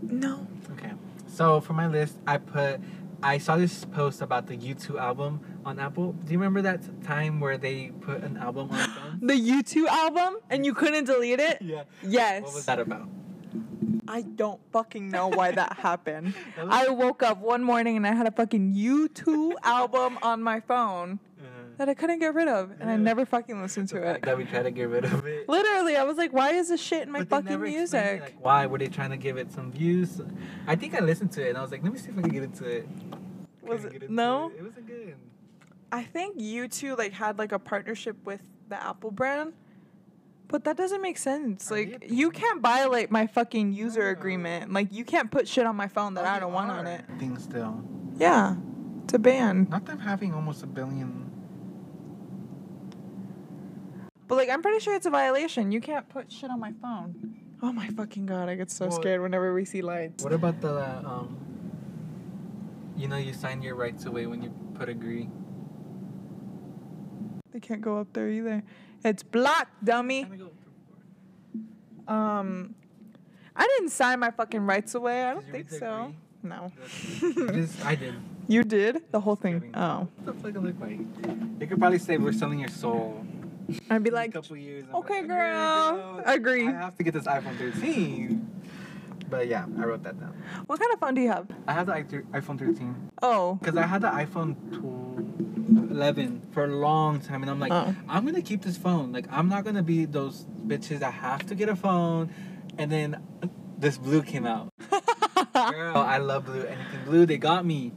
[0.00, 0.46] No.
[0.72, 0.92] Okay.
[1.26, 2.80] So for my list, I put.
[3.22, 6.12] I saw this post about the U2 album on Apple.
[6.24, 9.18] Do you remember that time where they put an album on?
[9.28, 11.58] The U2 album and you couldn't delete it?
[11.60, 11.82] yeah.
[12.02, 12.44] Yes.
[12.44, 13.08] What was that about?
[14.08, 16.34] I don't fucking know why that happened.
[16.58, 21.18] I woke up one morning and I had a fucking U2 album on my phone
[21.38, 21.44] Uh,
[21.76, 24.22] that I couldn't get rid of, and I never fucking listened to it.
[24.22, 25.48] That we try to get rid of it.
[25.48, 28.20] Literally, I was like, why is this shit in my fucking music?
[28.22, 30.20] Like, why were they trying to give it some views?
[30.66, 32.22] I think I listened to it and I was like, let me see if I
[32.22, 32.88] can get into it.
[33.62, 34.48] Was it- no?
[34.48, 34.56] It.
[34.58, 35.14] it wasn't good.
[35.92, 39.52] I think U2 like had like a partnership with the Apple brand.
[40.48, 41.70] But that doesn't make sense.
[41.70, 44.10] Are Like you can't violate my fucking user No.
[44.18, 44.72] agreement.
[44.72, 47.04] Like you can't put shit on my phone that Oh, I don't want on it.
[47.18, 47.82] Things still.
[48.16, 48.56] Yeah.
[49.04, 49.66] It's a ban.
[49.70, 51.30] Not them having almost a billion.
[54.26, 55.70] But like I'm pretty sure it's a violation.
[55.72, 57.34] You can't put shit on my phone.
[57.62, 60.22] Oh my fucking god, I get so Well, scared whenever we see lights.
[60.22, 61.36] What about the um?
[62.96, 65.28] You know, you sign your rights away when you put agree.
[67.58, 68.62] They can't go up there either.
[69.04, 70.28] It's blocked, dummy.
[72.06, 72.74] Um
[73.56, 75.24] I didn't sign my fucking rights away.
[75.24, 76.04] I don't think so.
[76.04, 76.14] agree?
[76.44, 76.70] No.
[77.84, 78.14] I did.
[78.46, 79.02] you did?
[79.10, 79.72] The whole thing.
[79.74, 80.06] Oh.
[80.22, 81.58] What the fuck look like?
[81.58, 83.26] They could probably say we're selling your soul.
[83.90, 84.84] I'd be like, years.
[84.94, 86.22] "Okay, like, girl.
[86.24, 88.48] Agree." I have to get this iPhone 13.
[89.28, 90.32] But yeah, I wrote that down.
[90.66, 91.48] what kind of phone do you have?
[91.66, 91.92] I have the
[92.38, 93.56] iPhone 13 Oh.
[93.60, 94.97] because I had the iPhone 12
[95.98, 97.92] 11 for a long time, and I'm like, Oh.
[98.08, 99.10] I'm gonna keep this phone.
[99.10, 102.30] Like, I'm not gonna be those bitches that have to get a phone,
[102.78, 103.20] and then
[103.76, 104.72] this blue came out.
[104.90, 106.62] Girl, I love blue.
[106.62, 107.92] Anything blue, they got me.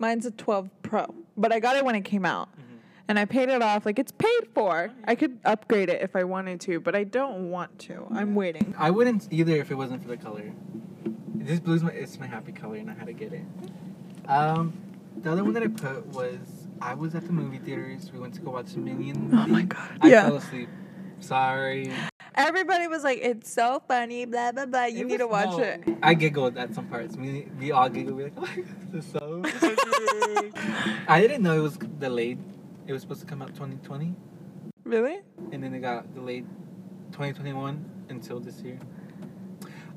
[0.00, 2.48] Mine's a 12 Pro, but I got it when it came out.
[2.50, 2.76] Mm-hmm.
[3.06, 3.86] And I paid it off.
[3.86, 4.90] Like, it's paid for.
[5.04, 8.08] I could upgrade it if I wanted to, but I don't want to.
[8.10, 8.74] I'm waiting.
[8.76, 10.52] I wouldn't either if it wasn't for the color.
[11.34, 13.44] This blue's my it's my happy color, and I had to get it.
[14.26, 14.72] Um,
[15.16, 16.38] the other one that I put was
[16.84, 18.10] I was at the movie theaters.
[18.12, 19.32] We went to go watch the Minions.
[19.32, 19.98] Oh my God.
[20.00, 20.24] I Yeah.
[20.26, 20.68] fell asleep.
[21.20, 21.92] Sorry.
[22.34, 24.84] Everybody was like, it's so funny, blah, blah, blah.
[24.86, 25.80] You It need to watch no, it.
[26.02, 27.16] I giggled at some parts.
[27.16, 28.16] We, we all giggled.
[28.16, 30.50] We were like, oh my god, this is so funny."
[31.06, 32.38] I didn't know it was delayed.
[32.88, 34.14] It was supposed to come out 2020,
[34.84, 35.20] Really?
[35.52, 36.46] and then it got delayed
[37.12, 38.78] 2021 until this year.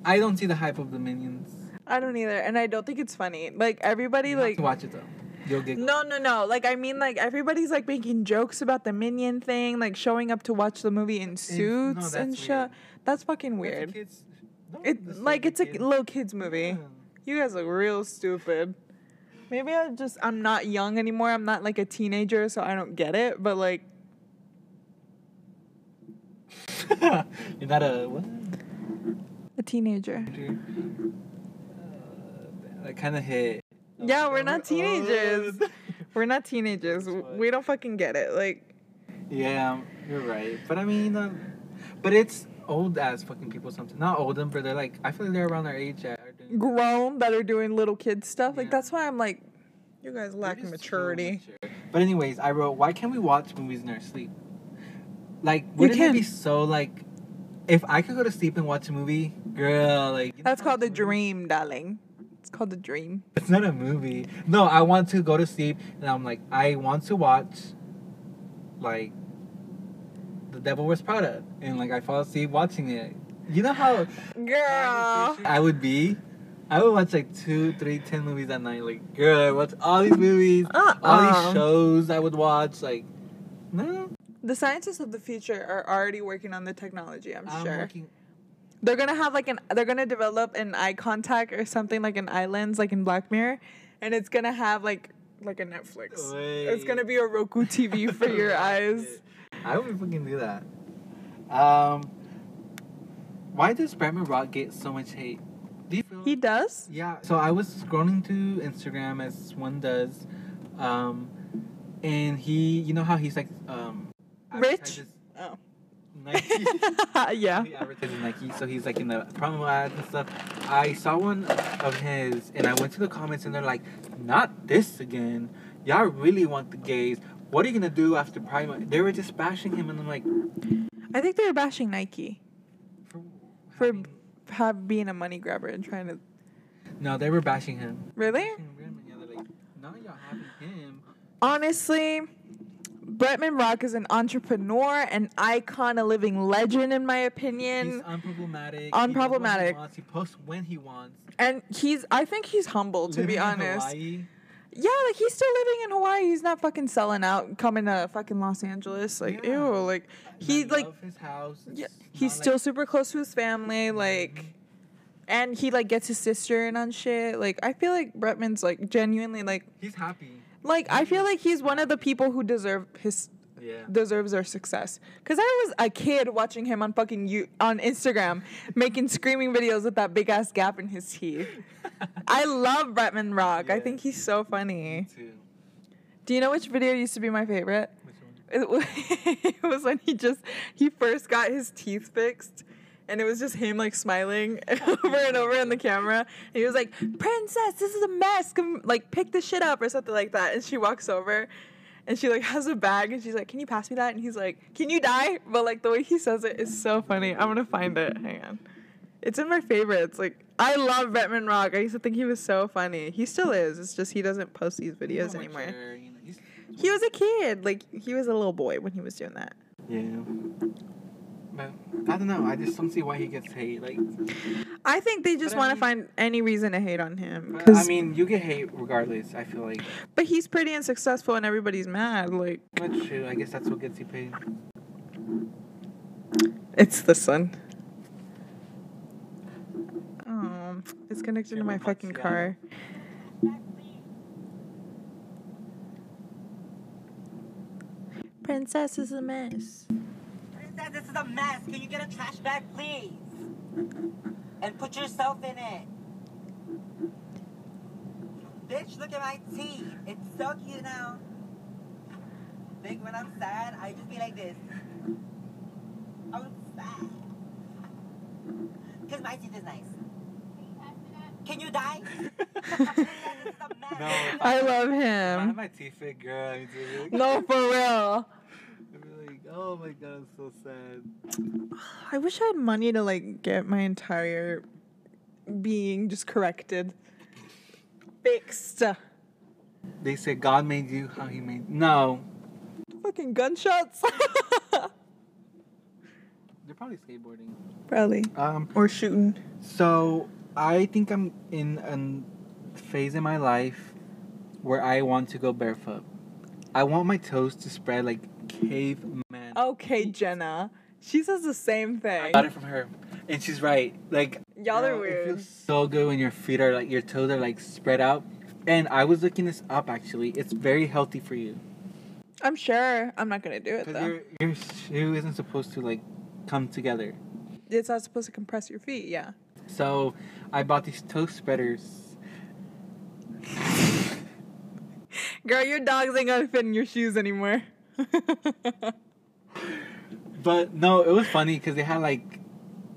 [0.05, 1.49] I don't see the hype of the Minions.
[1.87, 2.37] I don't either.
[2.37, 3.49] And I don't think it's funny.
[3.49, 4.57] Like, everybody, You like.
[4.57, 4.99] to watch it though.
[5.47, 6.45] No, no, no.
[6.45, 10.43] Like, I mean, like, everybody's, like, making jokes about the Minion thing, like, showing up
[10.43, 12.69] to watch the movie in no, suits and that's shit.
[13.03, 13.93] That's fucking weird.
[14.73, 15.79] no, It, like, it's a kids.
[15.79, 16.77] little kid's movie.
[16.77, 16.77] Yeah.
[17.25, 18.75] You guys look real stupid.
[19.49, 21.29] Maybe I just I'm not young anymore.
[21.31, 23.41] I'm not like a teenager, so I don't get it.
[23.41, 23.84] But like,
[27.01, 28.23] You're not a what?
[29.58, 30.23] a teenager.
[31.77, 33.64] Uh, that kind of hit.
[33.99, 35.58] Yeah, we're not teenagers.
[36.13, 37.08] We're not teenagers.
[37.08, 38.34] We don't fucking get it.
[38.34, 38.63] Like,
[39.29, 40.60] yeah, you're right.
[40.67, 41.34] But I mean, uh,
[42.01, 43.71] but it's old as fucking people.
[43.71, 46.03] Something not old, but they're like I feel like they're around our age.
[46.03, 48.58] That are doing, grown that are doing little kid stuff.
[48.58, 49.41] Like that's why I'm like,
[50.03, 51.41] you guys lack maturity.
[51.47, 51.71] mature.
[51.91, 54.29] But anyways, I wrote, why can't we watch movies in our sleep?
[55.41, 56.12] Like, wouldn't can.
[56.12, 57.03] it be so like,
[57.67, 60.89] if I could go to sleep and watch a movie, girl, like That's called the
[60.89, 61.99] dream, darling.
[62.55, 63.23] Called the dream.
[63.35, 64.27] It's not a movie.
[64.47, 67.53] No, I want to go to sleep, and I'm like, I want to watch,
[68.79, 69.11] like,
[70.51, 73.13] The Devil Wears Prada, and like I fall asleep watching it.
[73.49, 74.05] You know how
[74.45, 75.37] Girl.
[75.43, 76.15] I would be.
[76.69, 78.83] I would watch like two, three, ten movies at night.
[78.83, 81.43] Like, girl, I watch all these movies, all Uh-uh.
[81.43, 82.09] these shows.
[82.09, 82.81] I would watch.
[82.81, 83.03] Like,
[83.73, 84.09] no,
[84.43, 87.35] The scientists of the future are already working on the technology.
[87.35, 87.77] I'm, I'm sure.
[87.79, 88.07] working.
[88.85, 89.59] They're gonna have like an.
[89.73, 93.31] They're gonna develop an eye contact or something like an eye lens, like in Black
[93.31, 93.59] Mirror,
[93.99, 95.09] and it's gonna have like
[95.41, 96.31] like a Netflix.
[96.33, 99.21] It's gonna be a Roku TV for your eyes.
[99.63, 100.63] I would fucking do that.
[101.49, 102.01] Um,
[103.53, 105.39] why does Bretman Rock get so much hate?
[105.89, 106.23] Do you feel?
[106.23, 106.87] He does.
[106.91, 107.17] Yeah.
[107.23, 110.27] So I was scrolling through Instagram as one does,
[110.77, 111.29] um,
[112.03, 114.11] and he, you know how he's like, um,
[114.53, 115.01] Rich?
[115.39, 115.57] Oh.
[116.25, 116.65] Nike.
[117.39, 117.63] yeah.
[117.63, 117.75] He
[118.21, 120.27] Nike, so he's like in the promo ads and stuff.
[120.69, 123.83] I saw one of his, and I went to the comments, and they're like,
[124.19, 125.49] "Not this again!
[125.85, 127.19] Y'all really want the gays?
[127.51, 130.23] What are you gonna do after Prime?" They were just bashing him, and I'm like,
[131.13, 132.41] I think they were bashing Nike
[133.05, 133.21] for,
[133.77, 134.05] for having-
[134.49, 136.19] have being a money grabber and trying to.
[136.99, 138.11] no, they were bashing him.
[138.15, 138.41] Really?
[138.41, 139.47] Bashing him, yeah, like,
[139.81, 141.01] now y'all having him.
[141.41, 142.21] Honestly,
[143.15, 147.91] Bretman Rock is an entrepreneur, an icon, a living legend, in my opinion.
[147.91, 148.80] He's unproblematic.
[148.86, 149.41] He, Unproblematic.
[149.41, 149.95] what he, wants.
[149.95, 151.15] he posts when he wants.
[151.39, 153.88] And he's, I think he's humble, to be Living in honest.
[153.88, 154.25] Hawaii,
[154.73, 156.23] Yeah, like he's still living in Hawaii.
[156.23, 159.21] He's not fucking selling out, coming to fucking Los Angeles.
[159.21, 159.51] Like, Yeah.
[159.51, 159.80] ew.
[159.86, 160.08] Like,
[160.39, 161.63] he, like, his house.
[161.73, 163.88] yeah, he's still like- super close to his family.
[163.89, 163.97] Mm-hmm.
[163.97, 164.45] Like,
[165.28, 167.39] and he like gets his sister in on shit.
[167.39, 170.34] Like I feel like Bretman's like genuinely like He's happy.
[170.65, 171.25] Like I feel mm-hmm.
[171.28, 173.30] like he's one of the people who deserve his
[173.62, 173.84] Yeah.
[173.91, 174.99] deserves our success.
[175.23, 178.41] Cause I was a kid watching him on fucking you on Instagram
[178.75, 181.47] making screaming videos with that big ass gap in his teeth.
[182.28, 183.69] I love Bretman Rock.
[183.69, 185.08] I think he's so funny.
[185.15, 185.32] too.
[186.25, 187.89] Do you know which video used to be my favorite?
[188.04, 188.15] Which
[188.69, 188.86] one?
[189.43, 190.41] It was when he just
[190.73, 192.63] he first got his teeth fixed
[193.07, 196.19] and it was just him like smiling over and over in the camera.
[196.19, 198.53] And he was like princess this is a mess.
[198.53, 200.53] Come like pick the shit up or something like that.
[200.53, 201.47] And she walks over
[202.07, 204.13] and she like has a bag and she's like can you pass me that?
[204.15, 205.39] And he's like can you die?
[205.47, 207.33] But like the way he says it is so funny.
[207.33, 208.17] I'm gonna find it.
[208.17, 208.59] Hang on.
[209.21, 210.19] It's in my favorites.
[210.19, 211.75] Like i love Bretman Rock.
[211.75, 213.09] I used to think he was so funny.
[213.11, 213.77] He still is.
[213.79, 216.37] It's just he doesn't post these videos anymore mature, you know, he's-
[216.77, 217.65] he was a kid.
[217.65, 219.53] Like he was a little boy when he was doing that.
[219.89, 220.01] Yeah.
[221.55, 221.71] But
[222.09, 222.45] I don't know.
[222.45, 223.81] I just don't see why he gets hate.
[223.81, 223.97] Like,
[224.83, 227.53] I think they just want to find any reason to hate on him.
[227.53, 229.33] but, 'cause- I mean, you get hate regardless.
[229.33, 229.81] I feel like.
[230.15, 232.31] but he's pretty and successful, and everybody's mad.
[232.33, 233.25] Like That's true.
[233.25, 234.33] I guess that's what gets you paid.
[236.77, 237.51] it's the sun.
[240.27, 242.57] Oh, it's connected to my fucking car.
[248.43, 249.87] Princess is a mess.
[250.75, 251.61] Princess, this is a mess.
[251.65, 253.11] Can you get a trash bag, please?
[254.61, 255.81] And put yourself in it.
[258.67, 259.85] Bitch, look at my teeth.
[260.07, 261.17] It's so cute now.
[262.83, 264.55] Think when I'm sad, I just be like this.
[266.33, 267.09] I'm sad.
[269.01, 269.83] Because my teeth is nice.
[271.45, 272.01] Can you die?
[272.63, 273.07] Princess, this
[273.53, 273.99] is a mess.
[273.99, 274.38] No.
[274.41, 275.55] I love If I had him.
[275.55, 276.53] my teeth fit, girl.
[276.53, 278.27] I'd No, for real.
[279.45, 281.03] I'd be like, oh my god, I'm so sad.
[282.12, 284.63] I wish I had money to like get my entire
[285.62, 286.93] being just corrected,
[288.23, 288.81] fixed.
[290.01, 291.69] They say God made you how He made.
[291.69, 292.23] No,
[293.03, 294.01] Fucking gunshots.
[294.71, 294.89] they're
[296.75, 297.53] probably skateboarding.
[297.88, 298.25] Probably.
[298.36, 298.69] Um.
[298.73, 299.38] Or shooting.
[299.62, 300.27] So
[300.58, 301.77] I think I'm in
[302.73, 303.93] a phase in my life
[304.63, 306.03] where I want to go barefoot.
[306.73, 309.21] I want my toes to spread like caveman.
[309.55, 310.71] Okay, Jenna.
[311.01, 312.21] She says the same thing.
[312.21, 312.87] I got it from her,
[313.29, 313.93] and she's right.
[314.09, 315.25] Like Y'all are girl, It weird.
[315.27, 318.23] feels so good when your feet are like your toes are like spread out.
[318.67, 320.29] And I was looking this up actually.
[320.31, 321.59] It's very healthy for you
[322.41, 323.13] I'm sure.
[323.17, 324.05] I'm not gonna do it though.
[324.05, 326.01] your your shoe isn't supposed to like
[326.47, 327.13] come together.
[327.69, 329.05] It's not supposed to compress your feet.
[329.05, 329.31] Yeah.
[329.67, 330.13] So
[330.51, 332.15] I bought these toe spreaders.
[335.47, 337.61] Girl, your dogs ain't gonna fit in your shoes anymore.
[340.45, 342.39] But no, it was funny because they had like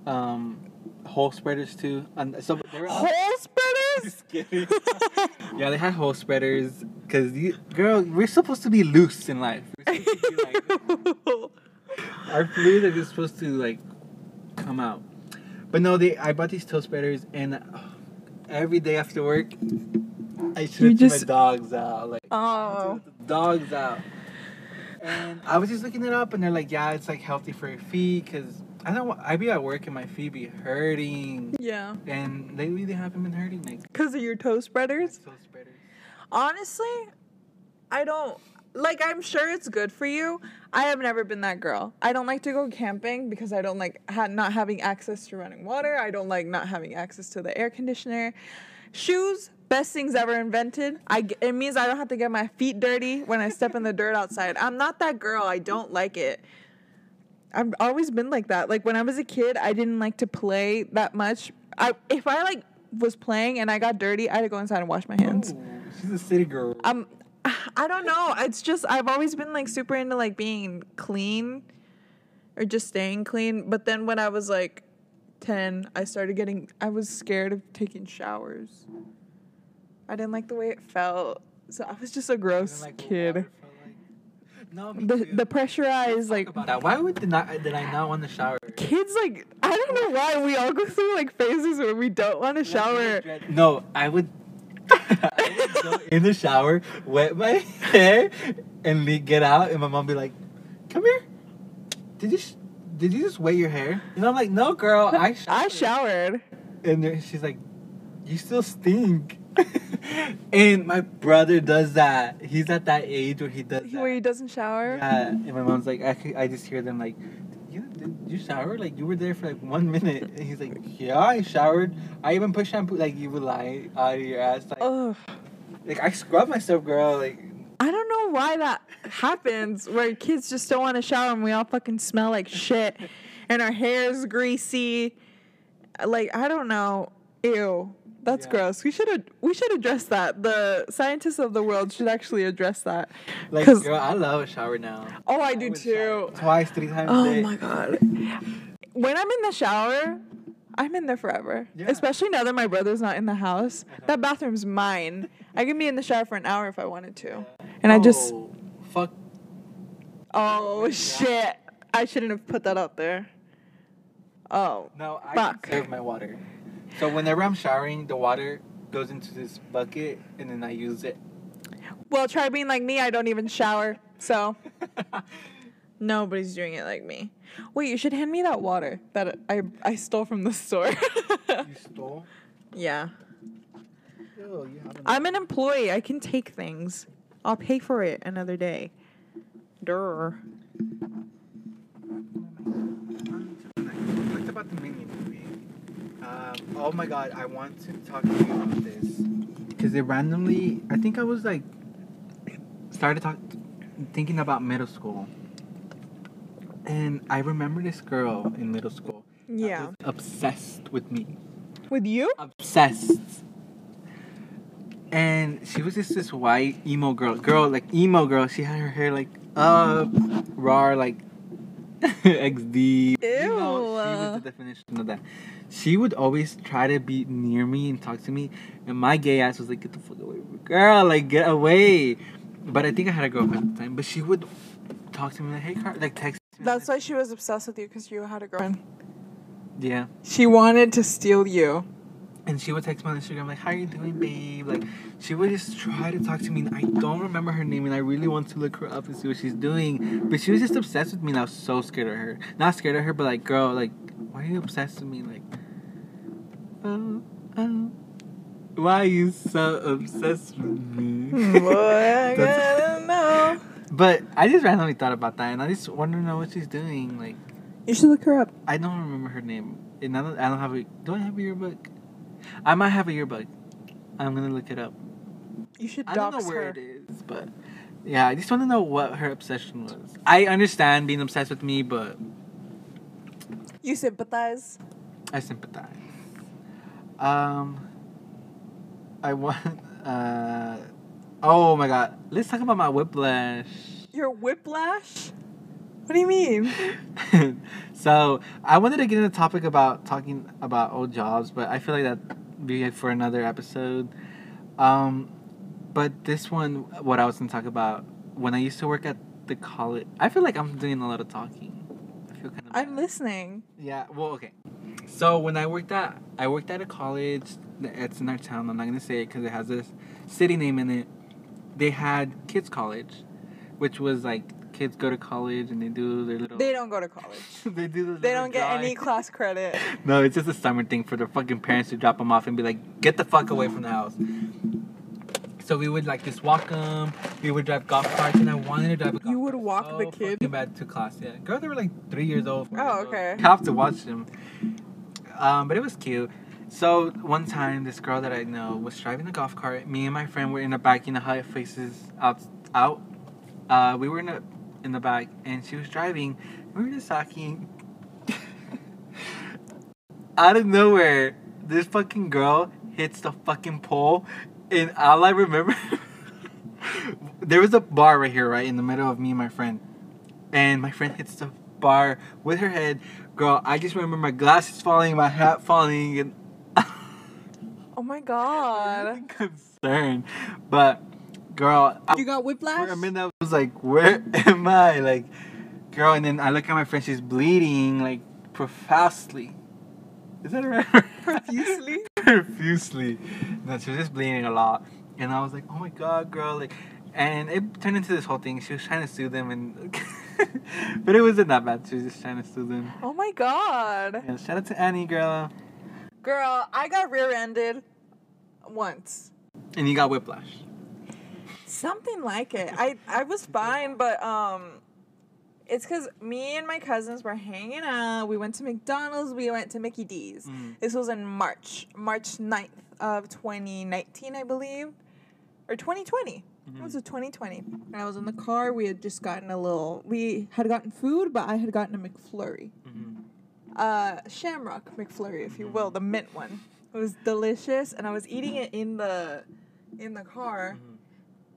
[0.07, 0.61] um
[1.07, 2.05] hole spreaders too.
[2.15, 3.09] And so they were Hole
[3.39, 4.03] spreaders?
[4.05, 4.69] Just kidding.
[5.57, 9.65] yeah, they had hole spreaders because you, girl, we're supposed to be loose in life.
[9.87, 11.51] We're supposed to be, like,
[12.33, 13.81] our fluids are just supposed to like
[14.57, 15.03] come out.
[15.71, 17.61] But no, they I bought these toe spreaders and uh,
[18.51, 19.47] every day after work,
[20.55, 22.11] I should just- my dogs out.
[22.11, 23.01] Like oh.
[23.07, 24.01] the dogs out.
[25.03, 27.69] And I was just looking it up, and they're like, yeah, it's like healthy for
[27.69, 29.19] your feet, cause I don't.
[29.21, 31.97] I be at work and my feet be hurting, Yeah.
[32.07, 35.19] and lately they haven't been hurting like Because of your toe spreaders?
[35.19, 35.75] toe spreaders.
[36.31, 36.87] Honestly,
[37.91, 38.39] I don't
[38.75, 40.41] like I'm sure it's good for you.
[40.73, 41.93] I have never been that girl.
[42.03, 45.37] I don't like to go camping because I don't like ha- not having access to
[45.37, 45.97] running water.
[45.97, 48.35] I don't like not having access to the air conditioner.
[48.93, 50.99] Shoes, best things ever invented.
[51.09, 53.83] I it means I don't have to get my feet dirty when I step in
[53.83, 54.57] the dirt outside.
[54.57, 55.43] I'm not that girl.
[55.43, 56.41] I don't like it.
[57.53, 58.69] I've always been like that.
[58.69, 61.53] Like when I was a kid, I didn't like to play that much.
[61.77, 62.63] I if I like
[62.99, 65.55] was playing and I got dirty, I had to go inside and wash my hands.
[65.57, 66.77] Oh, she's a city girl.
[66.85, 67.07] Um,
[67.77, 68.35] I don't know.
[68.39, 71.63] It's just I've always been like super into like being clean,
[72.57, 73.71] or just staying clean.
[73.71, 74.83] But then when I was like
[75.41, 76.69] ten, I started getting.
[76.81, 78.87] I was scared of taking showers.
[80.09, 83.35] I didn't like the way it felt, so I was just a gross like kid.
[83.37, 84.73] water felt like.
[84.73, 85.31] No, The too.
[85.35, 86.83] the pressurized like that.
[86.83, 88.59] Why would did not did I not want to shower?
[88.77, 92.41] kids like I don't know why we all go through like phases where we don't
[92.41, 93.23] want to shower.
[93.49, 94.29] No, I would.
[94.91, 97.51] I would go in the shower, wet my
[97.93, 98.31] hair,
[98.85, 100.33] and get out, and my mom be like,
[100.89, 101.23] "Come here.
[102.19, 102.55] Did you sh-
[102.97, 106.41] did you just wet your hair?" And I'm like, "No, girl, I showered." I showered.
[106.85, 107.59] And she's like,
[108.25, 109.38] "You still stink."
[110.53, 112.43] and my brother does that.
[112.43, 114.01] He's at that age where he does that.
[114.01, 114.97] Where he doesn't shower.
[114.97, 117.17] Yeah, and my mom's like, I, I just hear them like,
[117.71, 118.81] you, did you showered?
[118.81, 120.25] Like you were there for like one minute.
[120.25, 121.95] And he's like, yeah, I showered.
[122.23, 122.97] I even put shampoo.
[122.97, 124.67] Like you would lie out of your ass.
[124.69, 125.17] Like, Ugh.
[125.85, 127.19] like I scrub myself, girl.
[127.19, 127.39] Like
[127.81, 131.53] I don't know why that happens where kids just don't want to shower and we
[131.53, 132.97] all fucking smell like shit
[133.49, 135.17] and our hair's greasy.
[136.05, 137.11] Like, I don't know.
[137.43, 137.95] Ew.
[138.23, 138.51] That's Yeah.
[138.51, 138.85] gross.
[138.85, 140.43] We should we should address that.
[140.43, 143.09] The scientists of the world should actually address that.
[143.51, 145.07] like girl, I love a shower now.
[145.27, 146.31] Oh, I do too.
[146.35, 147.99] Twice, three times a Oh my god.
[148.93, 150.19] When I'm in the shower,
[150.77, 151.69] I'm in there forever.
[151.75, 151.87] Yeah.
[151.89, 153.85] Especially now that my brother's not in the house.
[153.89, 154.03] Uh-huh.
[154.09, 155.29] That bathroom's mine.
[155.57, 157.45] I can be in the shower for an hour if I wanted to.
[157.83, 158.51] And I just Oh,
[158.91, 159.13] fuck.
[160.35, 161.57] Oh shit!
[161.95, 163.29] I shouldn't have put that out there.
[164.51, 165.63] Oh, No, I Fuck.
[165.63, 166.39] conserve my water.
[166.99, 171.17] So whenever I'm showering, the water goes into this bucket and then I use it.
[172.11, 173.01] well, try being like me.
[173.01, 174.57] I don't even shower, so
[176.01, 177.31] nobody's doing it like me.
[177.75, 180.89] Wait, you should hand me that water that I I stole from the store.
[181.49, 182.27] you stole?
[182.75, 183.09] yeah,
[184.37, 184.83] Ew, you.
[185.07, 185.93] I'm an employee.
[185.93, 187.07] I can take things.
[187.45, 188.91] I'll pay for it another day.
[189.85, 190.37] Durr.
[193.77, 195.07] Talked about the movie.
[196.29, 199.07] Um, oh my god, I want to talk to you about this
[199.69, 200.83] because it randomly.
[200.91, 201.63] I think I was like
[202.91, 203.39] started talk,
[204.13, 205.27] thinking about middle school,
[206.85, 209.25] and I remember this girl in middle school.
[209.49, 209.87] Yeah.
[209.87, 211.27] was obsessed with me.
[211.89, 212.31] With you?
[212.39, 213.45] Obsessed.
[215.11, 218.47] And she was just this white emo girl, girl like emo girl.
[218.49, 220.11] She had her hair like up,
[220.57, 221.17] raw, like
[222.01, 223.23] XD.
[223.23, 225.21] You know, she was the definition of that.
[225.71, 228.51] She would always try to be near me and talk to me,
[228.87, 231.05] and my gay ass was like, "Get the fuck away, girl!
[231.05, 232.17] Like, get away!"
[232.65, 233.97] But I think I had a girlfriend at the time.
[233.97, 234.47] But she would
[235.13, 237.67] talk to me like, "Hey, Car-, like text." me, That's like, why she was obsessed
[237.67, 238.79] with you because you had a girlfriend.
[239.79, 240.07] Yeah.
[240.25, 241.85] She wanted to steal you.
[242.49, 244.83] And she would text me on Instagram like, "How are you doing, babe?" Like,
[245.21, 246.63] she would just try to talk to me.
[246.63, 249.15] And I don't remember her name, and I really want to look her up and
[249.15, 250.23] see what she's doing.
[250.31, 252.39] But she was just obsessed with me, and I was so scared of her.
[252.59, 253.91] Not scared of her, but like, girl, like,
[254.33, 255.23] why are you obsessed with me?
[255.23, 255.43] Like,
[256.85, 257.23] oh,
[257.59, 257.91] oh,
[258.77, 261.31] why are you so obsessed with me?
[261.61, 263.61] Boy, I gotta know.
[263.93, 266.67] But I just randomly thought about that, and I just want to know what she's
[266.67, 267.19] doing.
[267.19, 267.37] Like,
[267.87, 268.51] You should look her up.
[268.67, 270.85] I don't remember her name, and I don't, I don't have a.
[271.05, 271.89] Do I have a yearbook?
[272.65, 273.47] I might have a yearbook.
[274.19, 274.93] I'm gonna look it up.
[275.79, 276.69] You should I don't know where her.
[276.71, 277.49] it is, but
[278.05, 280.17] yeah, I just want to know what her obsession was.
[280.27, 282.17] I understand being obsessed with me, but
[283.83, 284.79] You sympathize.
[285.33, 285.95] I sympathize.
[287.19, 287.89] Um,
[289.23, 289.57] I want.
[290.05, 290.79] Uh,
[291.43, 293.67] oh my god, let's talk about my whiplash.
[294.11, 295.33] Your whiplash?
[296.09, 297.61] What do you mean?
[297.93, 301.81] so I wanted to get into the topic about talking about old jobs, but I
[301.81, 304.09] feel like that be for another episode.
[304.79, 305.31] Um,
[305.93, 309.19] but this one, what I was gonna talk about when I used to work at
[309.49, 311.87] the college, I feel like I'm doing a lot of talking.
[312.33, 312.73] I feel kind of.
[312.75, 313.65] I'm listening.
[313.79, 314.07] Yeah.
[314.09, 314.53] Well, okay.
[315.05, 317.51] So when I worked at I worked at a college.
[317.83, 318.71] It's in our town.
[318.71, 319.93] I'm not gonna say it because it has this
[320.27, 321.07] city name in it.
[321.77, 323.25] They had kids college,
[323.77, 326.57] which was like kids go to college and they do their little.
[326.57, 327.39] They don't go to college.
[327.67, 328.15] they do.
[328.15, 329.77] The They don't get any class credit.
[330.05, 332.57] No, it's just a summer thing for their fucking parents to drop them off and
[332.57, 334.15] be like, "Get the fuck away from the house."
[335.65, 337.13] So we would like just walk them.
[337.43, 339.63] We would drive golf carts, and I wanted to drive a golf You would cart
[339.65, 340.31] walk so the kid?
[340.39, 341.19] fucking bad to class.
[341.21, 342.69] Yeah, Girls they were like three years old.
[342.73, 343.07] Oh, years old.
[343.09, 343.37] okay.
[343.41, 344.27] Have to watch them.
[345.39, 346.31] Um, but it was cute.
[346.69, 349.87] So one time, this girl that I know was driving a golf cart.
[349.89, 351.07] Me and my friend were in the back.
[351.07, 352.41] You know how it faces out.
[352.75, 353.01] Out.
[353.69, 354.43] Uh, we were in the
[354.89, 356.37] in the back, and she was driving.
[356.75, 357.69] We were just talking.
[360.39, 364.25] out of nowhere, this fucking girl hits the fucking pole,
[364.71, 365.77] and all I remember,
[367.41, 369.79] there was a bar right here, right in the middle of me and my friend,
[370.53, 373.01] and my friend hits the bar with her head.
[373.37, 376.35] Girl, I just remember my glasses falling, my hat falling, and
[377.97, 379.07] Oh my god.
[379.07, 380.25] I'm concerned.
[380.71, 381.03] But
[381.59, 382.87] girl, I, You got whiplash?
[382.87, 385.01] for a minute I was like, where am I?
[385.01, 385.25] Like,
[385.91, 388.21] girl, and then I look at my friend, she's bleeding like
[388.53, 389.55] profusely.
[390.45, 390.87] Is that right?
[391.23, 391.99] Profusely?
[392.15, 393.19] profusely.
[393.67, 394.87] No, she was just bleeding a lot,
[395.19, 396.73] and I was like, oh my god, girl, like.
[397.15, 398.61] And it turned into this whole thing.
[398.61, 399.97] She was trying to sue them, and
[401.05, 401.85] but it wasn't that bad.
[401.89, 402.93] She was just trying to sue them.
[403.03, 404.23] Oh my god.
[404.29, 405.51] Yeah, shout out to Annie, girl.
[406.23, 407.83] Girl, I got rear ended
[408.69, 409.33] once.
[409.77, 410.59] And you got whiplash.
[411.69, 412.71] Something like it.
[412.77, 414.63] I I was fine, but um
[415.67, 418.27] It's because me and my cousins were hanging out.
[418.27, 419.33] We went to McDonald's.
[419.33, 420.47] We went to Mickey D's.
[420.47, 420.79] Mm.
[420.81, 422.69] This was in March, March 9th
[423.01, 424.89] of 2019, I believe,
[425.69, 426.43] or 2020.
[426.77, 427.59] It was a 2020.
[427.93, 428.73] And I was in the car.
[428.75, 430.03] We had just gotten a little.
[430.05, 433.25] We had gotten food, but I had gotten a McFlurry, Mhm.
[433.77, 436.61] uh, Shamrock McFlurry, if you will, the mint one.
[436.93, 439.45] It was delicious, and I was eating it in the,
[439.99, 440.77] in the car.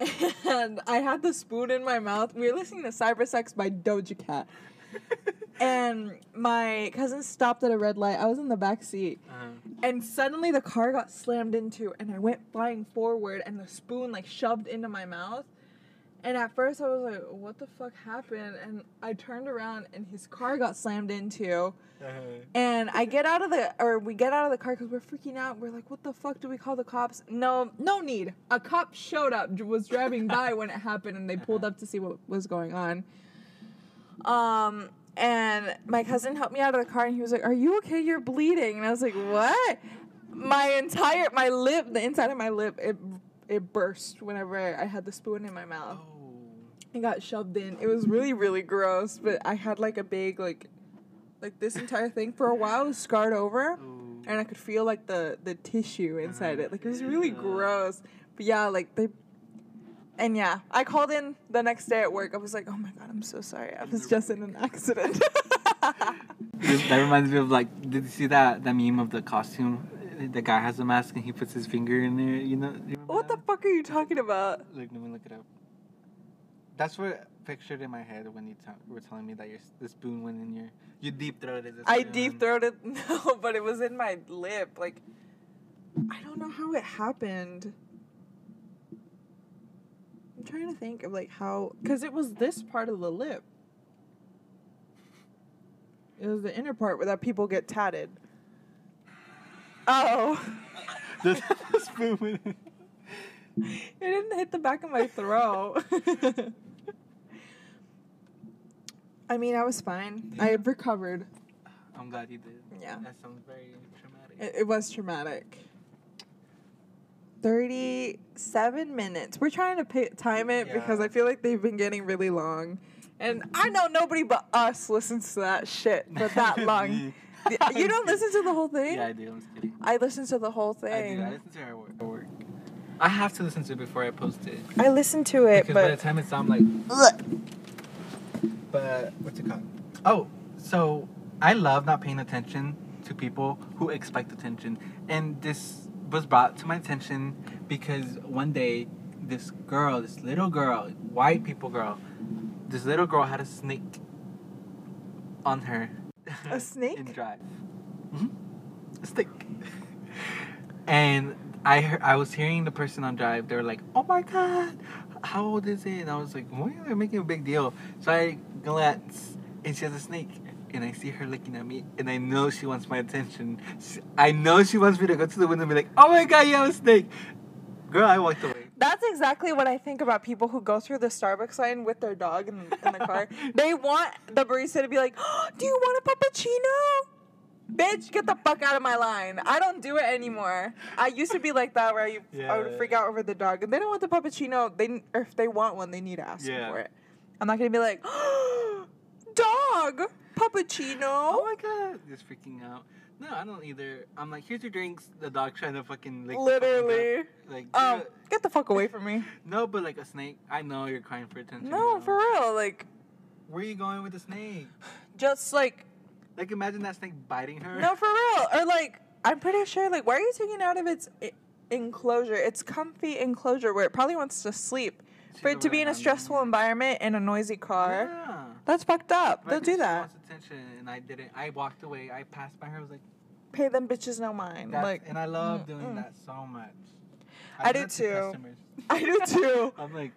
[0.48, 2.34] And I had the spoon in my mouth.
[2.36, 4.48] We were listening to Cybersex by Doja Cat.
[5.60, 8.20] and my cousin stopped at a red light.
[8.20, 9.20] I was in the back seat.
[9.30, 9.48] Uh-huh.
[9.84, 14.12] And suddenly the car got slammed into and I went flying forward and the spoon
[14.12, 15.46] like shoved into my mouth.
[16.24, 18.56] And at first I was like, what the fuck happened?
[18.64, 21.74] And I turned around and his car got slammed into.
[22.02, 22.10] Uh-huh.
[22.54, 25.00] And I get out of the, or we get out of the car because we're
[25.00, 25.58] freaking out.
[25.58, 26.40] We're like, what the fuck?
[26.40, 27.24] Do we call the cops?
[27.30, 28.34] No, no need.
[28.50, 31.86] A cop showed up, was driving by when it happened, and they pulled up to
[31.86, 33.04] see what was going on.
[34.26, 37.54] Um, and my cousin helped me out of the car, and he was like, "Are
[37.54, 38.00] you okay?
[38.00, 39.80] You're bleeding." And I was like, "What?"
[40.30, 42.96] My entire, my lip, the inside of my lip, it
[43.48, 45.98] it burst whenever I had the spoon in my mouth.
[46.00, 46.11] Oh.
[46.94, 47.78] It got shoved in.
[47.80, 49.20] It was really, really gross.
[49.22, 50.68] But I had like a big like,
[51.42, 54.22] like this entire thing for a while was scarred over, Ooh.
[54.28, 56.72] and I could feel like the the tissue inside it.
[56.72, 57.36] Like it was really Ew.
[57.36, 58.02] gross.
[58.36, 59.10] But yeah, like they.
[60.18, 62.36] And yeah, I called in the next day at work.
[62.36, 63.76] I was like, "Oh my god, I'm so sorry.
[63.76, 65.22] I was just in an accident."
[66.62, 69.88] That reminds me of like, did you see that that meme of the costume?
[70.32, 72.36] The guy has a mask and he puts his finger in there.
[72.36, 72.68] You know?
[72.68, 74.60] you remember what the fuck are you talking about?
[74.76, 75.44] Look, let me look it up.
[76.78, 79.60] That's what I pictured in my head when you t- were telling me that your
[79.80, 81.78] the spoon went in your you deep throated.
[81.78, 82.74] the I deep throated.
[82.84, 84.78] No, but it was in my lip.
[84.78, 85.02] Like,
[86.12, 87.74] I don't know how it happened.
[90.38, 93.44] I'm trying to think of like how, because it was this part of the lip.
[96.20, 98.10] It was the inner part where that people get tatted.
[99.88, 100.40] Oh,
[101.24, 101.42] the
[101.80, 102.56] spoon went in.
[103.66, 105.84] It didn't hit the back of my throat.
[109.30, 110.34] I mean, I was fine.
[110.40, 110.52] I Yeah.
[110.52, 111.26] had recovered.
[111.98, 112.62] I'm glad you did.
[112.82, 112.98] Yeah.
[113.04, 114.38] That sounds very traumatic.
[114.40, 115.58] It, it was traumatic.
[117.42, 119.40] 37 minutes.
[119.40, 122.78] We're trying to pay, time it because I feel like they've been getting really long.
[123.20, 127.14] And I know nobody but us listens to that shit for that long.
[127.76, 128.96] You don't listen to the whole thing?
[128.96, 129.28] Yeah, I do.
[129.30, 129.74] I'm just kidding.
[129.82, 130.92] I listen to the whole thing.
[130.94, 131.22] I do.
[131.24, 132.00] I listen to her work.
[132.00, 132.26] her work.
[133.02, 134.60] I have to listen to it before I post it.
[134.78, 137.12] I listen to it, Because by the time it's on, I'm like,
[138.72, 139.64] but what's it called?
[140.06, 140.28] Oh,
[140.58, 141.10] so
[141.42, 144.78] I love not paying attention to people who expect attention.
[145.10, 147.36] And this was brought to my attention
[147.68, 148.88] because one day,
[149.20, 151.98] this girl, this little girl, white people girl,
[152.70, 153.98] this little girl had a snake
[155.44, 155.90] on her.
[156.52, 157.00] A snake?
[157.00, 157.40] in drive.
[158.14, 158.28] hmm
[159.02, 159.28] A snake.
[160.88, 163.48] and I heard, I was hearing the person on drive.
[163.48, 164.78] They were like, "Oh my god,
[165.24, 167.74] how old is it?" And I was like, "Why are they making a big deal?"
[168.00, 170.30] So I glance, and she has a snake.
[170.74, 173.62] And I see her looking at me, and I know she wants my attention.
[173.82, 176.08] She- I know she wants me to go to the window and be like, "Oh
[176.08, 177.08] my god, you have a snake!"
[177.92, 178.56] Girl, I walked away.
[178.78, 182.16] that's exactly what I think about people who go through the Starbucks line with their
[182.16, 183.28] dog in, in the car.
[183.54, 187.11] they want the barista to be like, oh, "Do you want a puppuccino?"
[187.74, 189.40] Bitch, get the fuck out of my line.
[189.46, 190.74] I don't do it anymore.
[190.98, 193.64] I used to be like that where I, I would freak out over the dog.
[193.64, 194.76] And they don't want the puppuccino.
[194.76, 196.70] They or if they want one, they need to ask Yeah.
[196.70, 196.92] for it.
[197.40, 198.04] I'm not gonna be like,
[199.36, 200.02] dog,
[200.36, 201.02] puppuccino.
[201.04, 202.84] Oh my god, just freaking out.
[203.20, 204.08] No, I don't either.
[204.18, 205.10] I'm like, here's your drinks.
[205.20, 207.24] The dog trying to fucking lick Literally.
[207.48, 208.02] Like, Um,
[208.32, 209.24] get the fuck away from me.
[209.46, 210.38] no, but like a snake.
[210.50, 211.70] I know you're crying for attention.
[211.70, 212.02] No, girl.
[212.02, 212.56] for real.
[212.56, 212.88] Like,
[213.48, 214.68] Where are you going with the snake?
[215.18, 215.86] just like,
[216.42, 217.80] Like, imagine that snake biting her.
[217.80, 218.48] no, for real.
[218.56, 219.92] Or like, I'm pretty sure.
[219.92, 221.08] Like, why are you taking it out of its
[221.70, 222.34] enclosure?
[222.34, 225.04] It's comfy enclosure where it probably wants to sleep.
[225.40, 228.46] For it to be in a stressful environment in a noisy car, Yeah.
[228.66, 229.44] that's fucked up.
[229.46, 230.00] But Don't do that.
[230.00, 231.30] Wants attention, and I didn't.
[231.36, 232.10] I walked away.
[232.12, 232.80] I passed by her.
[232.80, 233.02] I was like,
[233.52, 234.72] Pay them bitches no mind.
[234.72, 235.96] Like, and I love mm, doing mm.
[235.96, 236.74] that so much.
[237.60, 238.34] I do do too.
[238.90, 239.74] I do too.
[239.78, 240.12] I'm like,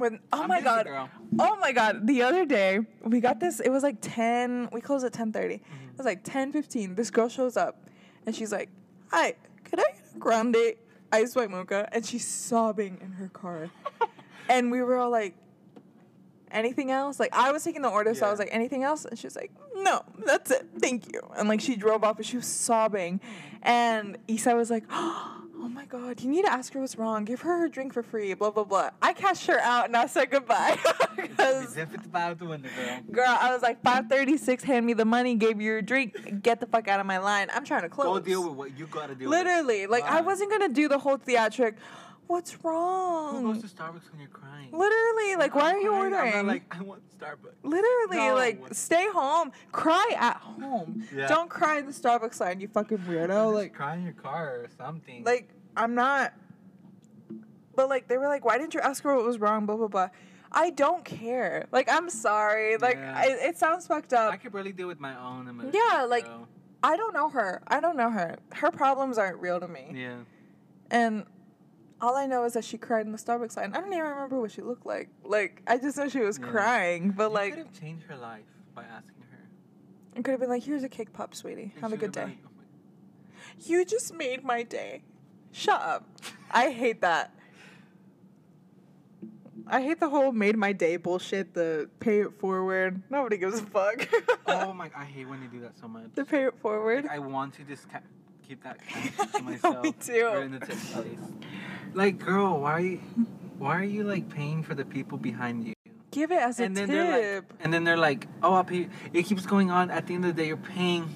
[0.00, 1.10] When oh I'm my busy, god, girl.
[1.38, 3.60] oh my god, the other day we got this.
[3.60, 4.68] It was like ten.
[4.72, 5.56] We closed at ten thirty.
[5.56, 5.88] Mm-hmm.
[5.90, 6.94] It was like ten fifteen.
[6.94, 7.86] This girl shows up,
[8.24, 8.70] and she's like,
[9.10, 9.34] "Hi,
[9.64, 10.56] could I get a grande
[11.12, 13.70] ice white mocha?" And she's sobbing in her car,
[14.48, 15.36] and we were all like.
[16.52, 17.20] Anything else?
[17.20, 19.04] Like I was taking the order, so I was like, anything else?
[19.04, 20.66] And she was like, no, that's it.
[20.80, 21.20] Thank you.
[21.36, 23.20] And like she drove off and she was sobbing.
[23.62, 27.26] And Isa was like, oh Oh my god, you need to ask her what's wrong.
[27.26, 28.32] Give her her drink for free.
[28.32, 28.90] Blah blah blah.
[29.02, 30.78] I cashed her out and I said goodbye
[31.16, 31.74] because.
[31.74, 32.58] Zip it out the girl.
[33.12, 34.64] Girl, I was like five thirty six.
[34.64, 35.34] Hand me the money.
[35.34, 36.42] Gave you your drink.
[36.42, 37.48] Get the fuck out of my line.
[37.52, 38.06] I'm trying to close.
[38.06, 39.38] Go deal with what you gotta deal with.
[39.38, 41.74] Literally, like I wasn't gonna do the whole theatric.
[42.30, 43.42] What's wrong?
[43.42, 44.68] Who goes to Starbucks when you're crying?
[44.70, 46.34] Literally, like why are you crying, ordering?
[46.34, 47.54] I'm not like I want Starbucks.
[47.64, 48.34] Literally, No.
[48.36, 49.50] like stay home.
[49.72, 51.04] Cry at home.
[51.12, 51.26] Yeah.
[51.26, 52.60] Don't cry in the Starbucks line.
[52.60, 53.52] You fucking weirdo.
[53.52, 55.24] Like, cry in your car or something.
[55.24, 56.32] like I'm not.
[57.74, 59.66] But like they were like, why didn't you ask her what was wrong?
[59.66, 60.08] Blah blah blah.
[60.52, 61.66] I don't care.
[61.72, 62.76] Like I'm sorry.
[62.76, 63.12] Like Yeah.
[63.16, 64.32] I, it sounds fucked up.
[64.32, 65.74] I could barely deal with my own emotions.
[65.74, 66.46] Yeah, like- so,
[66.84, 67.60] I don't know her.
[67.66, 68.36] I don't know her.
[68.54, 69.90] Her problems aren't real to me.
[69.94, 70.18] yeah.
[70.92, 71.24] And
[72.00, 73.72] all I know is that she cried in the Starbucks line.
[73.74, 75.08] I don't even remember what she looked like.
[75.24, 76.46] Like I just know she was Yeah.
[76.46, 77.10] crying.
[77.10, 78.44] But you like could have changed her life
[78.74, 79.38] by asking her.
[80.16, 81.72] it could have been like, here's a cake pop, sweetie.
[81.80, 82.24] Have a good day.
[82.24, 82.50] like, "Oh
[83.66, 85.02] You just made my day.
[85.52, 86.06] Shut up.
[86.50, 87.34] I hate that.
[89.66, 93.02] I hate the whole made my day bullshit, the pay it forward.
[93.08, 94.08] Nobody gives a fuck.
[94.46, 94.90] "Oh my-"!
[94.96, 96.06] I hate when they do that so much.
[96.14, 97.04] the pay it forward.
[97.04, 97.86] Like, I want to just
[98.50, 98.78] keep that
[99.34, 99.84] to myself.
[99.84, 100.28] me too.
[100.32, 101.18] Or in the tip place.
[101.94, 102.72] Like, girl, why?
[102.72, 103.00] Are you,
[103.58, 105.74] why are you like paying for the people behind you?
[106.10, 106.96] Give it as a and then tip.
[106.96, 108.88] they're like, and then they're like, oh, I'll pay.
[109.12, 109.90] It keeps going on.
[109.90, 111.08] At the end of the day, you're paying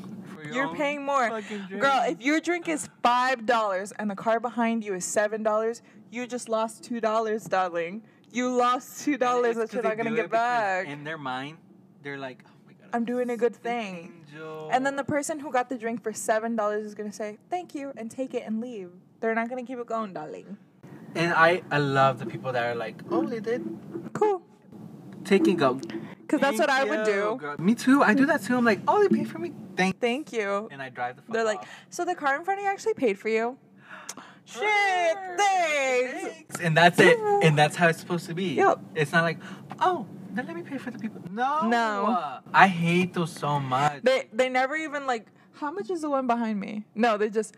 [0.53, 1.41] You're paying more.
[1.81, 5.83] Girl, if your drink is five dollars and the car behind you is seven dollars,
[6.13, 8.03] you just lost two dollars, darling.
[8.31, 10.87] You lost two dollars that you're not gonna get back.
[10.87, 11.59] In their mind,
[12.03, 12.45] they're like,
[12.95, 14.23] I'm doing a good thing.
[14.31, 14.69] Angel.
[14.71, 17.75] And then the person who got the drink for seven dollars is gonna say thank
[17.75, 18.91] you and take it and leave.
[19.19, 20.57] They're not gonna keep it going, darling.
[21.17, 23.65] And I, I love the people that are like, oh, they did.
[24.13, 24.43] Cool,
[25.25, 25.75] Take and go.
[25.75, 27.37] because that's what I would do.
[27.41, 27.57] girl.
[27.59, 28.03] Me too.
[28.03, 28.57] I do that too.
[28.57, 29.53] I'm like, oh, they paid for me.
[29.77, 30.01] Thank.
[30.01, 30.69] Thank you.
[30.71, 31.23] And I drive the.
[31.33, 33.59] They're like, so the car in front of you actually paid for you.
[34.45, 36.61] Shit, thanks.
[36.61, 37.19] And that's it.
[37.43, 38.55] And that's how it's supposed to be.
[38.55, 38.79] Yep.
[38.95, 39.39] It's not like,
[39.81, 41.23] oh, then let me pay for the people.
[41.31, 41.69] No.
[41.69, 42.39] No.
[42.53, 44.03] I hate those so much.
[44.03, 46.85] They they never even like, how much is the one behind me?
[46.95, 47.55] No, they just,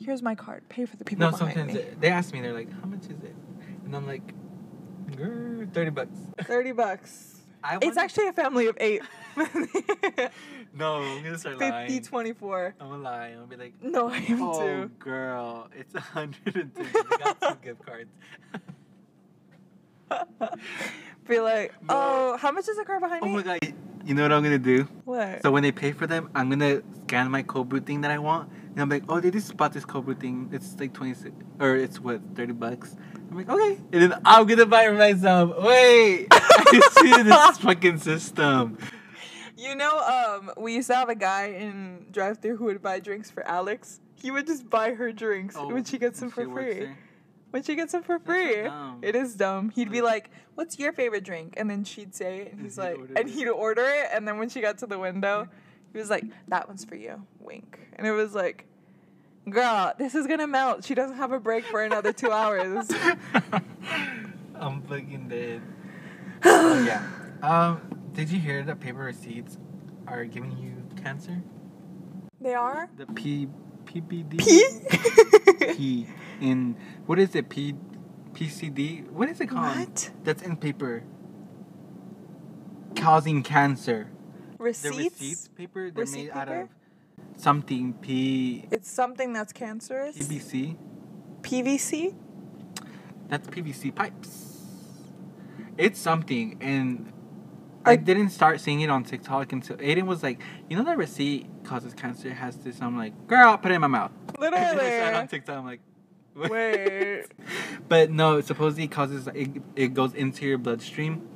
[0.00, 0.68] here's my card.
[0.68, 1.84] Pay for the people no, behind sometimes me.
[2.00, 3.34] they- ask me, they're like, how much is it?
[3.84, 4.32] And I'm like,
[5.10, 6.18] "Grr, 30 bucks.
[6.44, 7.40] Thirty bucks.
[7.64, 9.02] I It's actually a family of eight.
[10.74, 12.02] No, I'm gonna start 50, lying.
[12.02, 12.74] 24.
[12.80, 13.34] I'm gonna lie.
[13.38, 14.88] I'll be like, No, I am oh, too.
[14.98, 16.80] girl, it's 150.
[17.12, 18.10] I got two gift cards.
[21.26, 23.28] Be like, oh, how much is the car behind me?
[23.28, 23.42] oh me?
[23.44, 23.74] my god.
[24.04, 24.88] You know what I'm gonna do?
[25.04, 25.42] What?
[25.42, 28.18] So when they pay for them, I'm gonna scan my cold brew thing that I
[28.18, 30.48] want, and I'm like, oh, they just bought this cold brew thing.
[30.52, 32.96] It's like 26, or it's what 30 bucks.
[33.30, 35.62] I'm like, okay, and then I'm gonna buy it myself.
[35.62, 38.76] Wait, I see this fucking system.
[39.56, 42.98] You know, um, we used to have a guy in drive through who would buy
[42.98, 44.00] drinks for Alex.
[44.16, 46.88] He would just buy her drinks when she gets them for Oh, free.
[47.52, 48.62] When she gets them for so free.
[48.64, 48.98] dumb.
[49.02, 49.70] It is dumb.
[49.70, 52.82] He'd be Like- "What's your favorite drink?" And then she'd say it, and he's he'd
[52.82, 53.32] like, order and it.
[53.32, 55.48] he'd order it, and then when she got to the window,
[55.92, 57.78] he was like, "That one's for you." Wink.
[57.94, 58.64] And it was like,
[59.48, 60.82] "Girl, this is gonna melt.
[60.84, 62.90] She doesn't have a break for another two hours."
[64.54, 65.62] I'm fucking dead.
[66.44, 67.06] Oh, yeah.
[67.42, 67.80] Um,
[68.14, 69.58] did you hear that paper receipts
[70.08, 71.40] are giving you cancer?
[72.40, 72.88] They are.
[72.96, 73.48] The P
[73.84, 75.74] PPD P.
[75.76, 76.06] P
[76.40, 76.74] in
[77.06, 77.48] what is it?
[77.48, 77.74] P
[78.32, 79.08] PCD?
[79.10, 79.76] What is it called?
[79.78, 80.10] What?
[80.24, 81.02] That's in paper.
[82.96, 84.08] Causing cancer.
[84.58, 84.96] The Receipts.
[85.20, 86.60] receipts paper they're Receipt made out paper?
[86.62, 86.68] of
[87.40, 90.16] something P It's something that's cancerous.
[90.16, 90.76] PVC.
[91.42, 92.14] PVC.
[93.28, 94.48] That's PVC pipes.
[95.78, 97.12] It's something, and
[97.84, 100.98] I Like- didn't start seeing it on TikTok until Aiden was like, "You know that
[100.98, 104.42] receipt causes cancer it has this." I'm like, "Girl, put it in my mouth." And
[104.44, 105.56] then I saw it on TikTok.
[105.58, 105.80] I'm like,
[106.34, 107.24] Wait.
[107.88, 111.26] but no, it supposedly causes it, it goes into your bloodstream,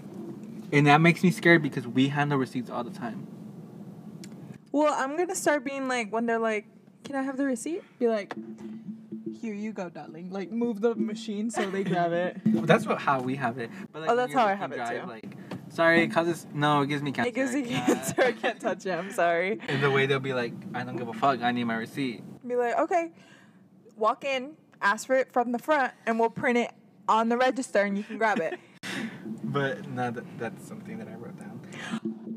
[0.73, 3.27] and that makes me scared because we handle receipts all the time.
[4.73, 6.67] Well, I'm gonna start being like when they're like,
[7.05, 8.35] "Can I have the receipt?" Be like,
[9.41, 12.37] "Here you go, darling." Like move the machine so they grab it.
[12.45, 13.71] That's what how we have it.
[13.93, 15.07] But like, Oh, that's how I working have it, too.
[15.07, 15.37] Like,
[15.71, 17.29] sorry, it causes no, it gives me cancer.
[17.29, 18.15] It gives me cancer.
[18.23, 18.93] I can't touch it.
[18.93, 19.61] I'm sorry.
[19.69, 21.43] And the way they'll be like, I don't give a fuck.
[21.43, 22.23] I need my receipt.
[22.47, 23.13] Be like, okay,
[23.97, 26.73] walk in, ask for it from the front, and we'll print it
[27.09, 28.59] on the register, and you can grab it.
[29.45, 31.61] But no, that, that's something that I wrote down.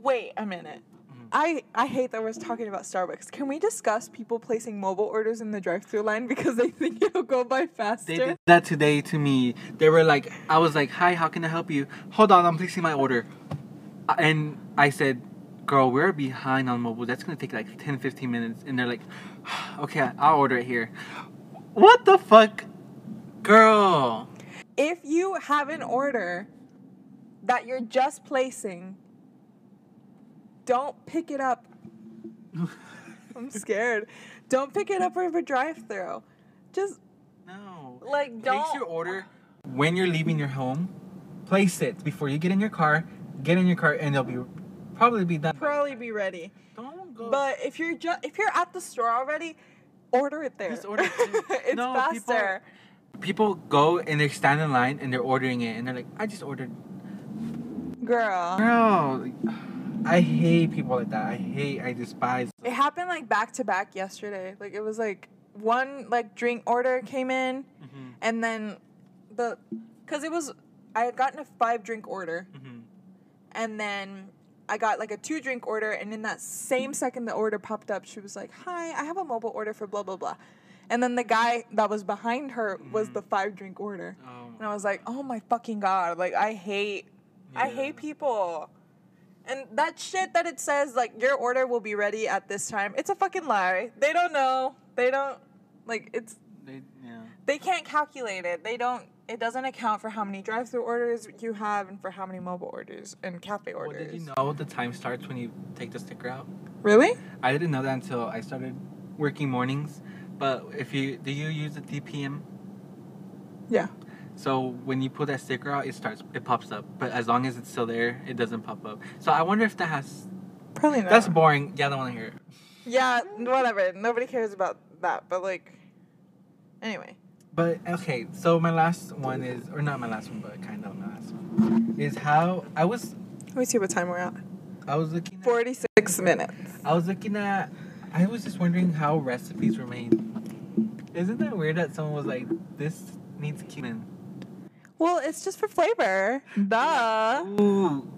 [0.02, 0.82] Wait a minute.
[1.12, 1.28] Mhm.
[1.34, 3.30] I, I hate that we're talking about Starbucks.
[3.32, 7.24] Can we discuss people placing mobile orders in the drive-through line because they think it'll
[7.24, 8.06] go by faster?
[8.06, 9.56] They did that today to me.
[9.80, 11.88] They were like, I was like, hi, how can I help you?
[12.12, 13.26] Hold on, I'm placing my order.
[14.08, 15.22] Uh, And I said,
[15.66, 17.06] girl, we're behind on mobile.
[17.06, 18.64] That's going to take like 10, 15 minutes.
[18.66, 19.02] And they're like,
[19.80, 20.92] okay, I'll order it here.
[21.80, 22.66] What the fuck,
[23.42, 24.28] girl?
[24.76, 26.46] If you have an order
[27.44, 28.98] that you're just placing,
[30.66, 31.66] don't pick it up.
[33.34, 34.08] I'm scared.
[34.50, 36.22] Don't pick it up over a drive-through.
[36.74, 37.00] Just
[37.48, 38.02] No.
[38.06, 38.66] like Place don't.
[38.66, 39.26] Take your order
[39.64, 40.90] when you're leaving your home.
[41.46, 43.06] Place it before you get in your car.
[43.42, 44.38] Get in your car, and it'll be
[44.96, 45.56] probably be done.
[45.56, 46.52] Probably be ready.
[46.76, 47.30] Don't go.
[47.30, 49.56] But if you're just if you're at the store already,
[50.12, 50.70] order it there.
[50.72, 51.62] Just order it there.
[51.66, 52.62] it's No, faster.
[53.22, 56.26] people go and they stand in line and they're ordering it, and they're like, "I
[56.28, 56.72] just ordered."
[58.04, 58.58] Girl.
[58.58, 59.32] Girl,
[60.06, 61.26] I hate people like that.
[61.26, 61.82] I hate.
[61.82, 62.50] I despise.
[62.64, 64.56] It happened like back to back yesterday.
[64.60, 68.78] Like it was like one like drink order came in Mhm, and then
[69.36, 69.58] the
[70.08, 70.54] cuz it was
[70.96, 72.84] I had gotten a 5 drink order mhm.
[73.52, 74.30] and then
[74.70, 77.90] I got like a 2 drink order and in that same second the order popped
[77.92, 80.36] up she was like, "Hi, I have a mobile order for blah blah blah."
[80.92, 83.14] And then the guy that was behind her was Mhm.
[83.14, 84.16] the 5 drink order.
[84.26, 86.18] Oh, And I was like, "Oh my fucking god.
[86.18, 87.06] Like I hate
[87.56, 88.70] I hate people."
[89.46, 92.94] And that shit that it says like your order will be ready at this time,
[92.98, 93.92] it's a fucking lie.
[93.98, 94.76] They don't know.
[94.96, 95.40] They don't
[95.88, 97.22] like it's they, yeah.
[97.48, 98.64] they can't calculate it.
[98.64, 102.26] They don't it doesn't account for how many drive-through orders you have and for how
[102.26, 104.12] many mobile orders and cafe Well, orders.
[104.12, 106.48] did you know the time starts when you take the sticker out?
[106.82, 107.14] Really?
[107.44, 108.76] I didn't know that until I started
[109.18, 110.02] working mornings.
[110.40, 112.42] But if you do you use the DPM?
[113.70, 113.88] Yeah.
[114.36, 116.86] So when you pull that sticker out, it starts it pops up.
[116.98, 119.02] But as long as it's still there, it doesn't pop up.
[119.20, 120.28] So I wonder if that has.
[120.76, 121.10] Probably not.
[121.10, 121.74] That's boring.
[121.76, 122.34] Yeah, I don't want to hear it.
[122.86, 123.92] yeah, whatever.
[123.94, 125.74] Nobody cares about that, but like
[126.82, 127.16] anyway.
[127.54, 130.96] But okay, so my last one is, or not my last one, but kind of
[130.96, 133.16] my last one, is how I was
[133.48, 134.34] Let me see what time we're at.
[134.88, 135.40] I was looking.
[135.40, 136.54] At, 46 minutes.
[136.86, 137.72] I was looking at.
[138.14, 140.14] I was just wondering how recipes were made.
[141.14, 142.48] Isn't that weird that someone was like,
[142.78, 144.06] "This needs cumin"?
[144.98, 146.44] Well, it's just for flavor.
[146.68, 147.44] Duh.
[147.60, 148.12] Ooh,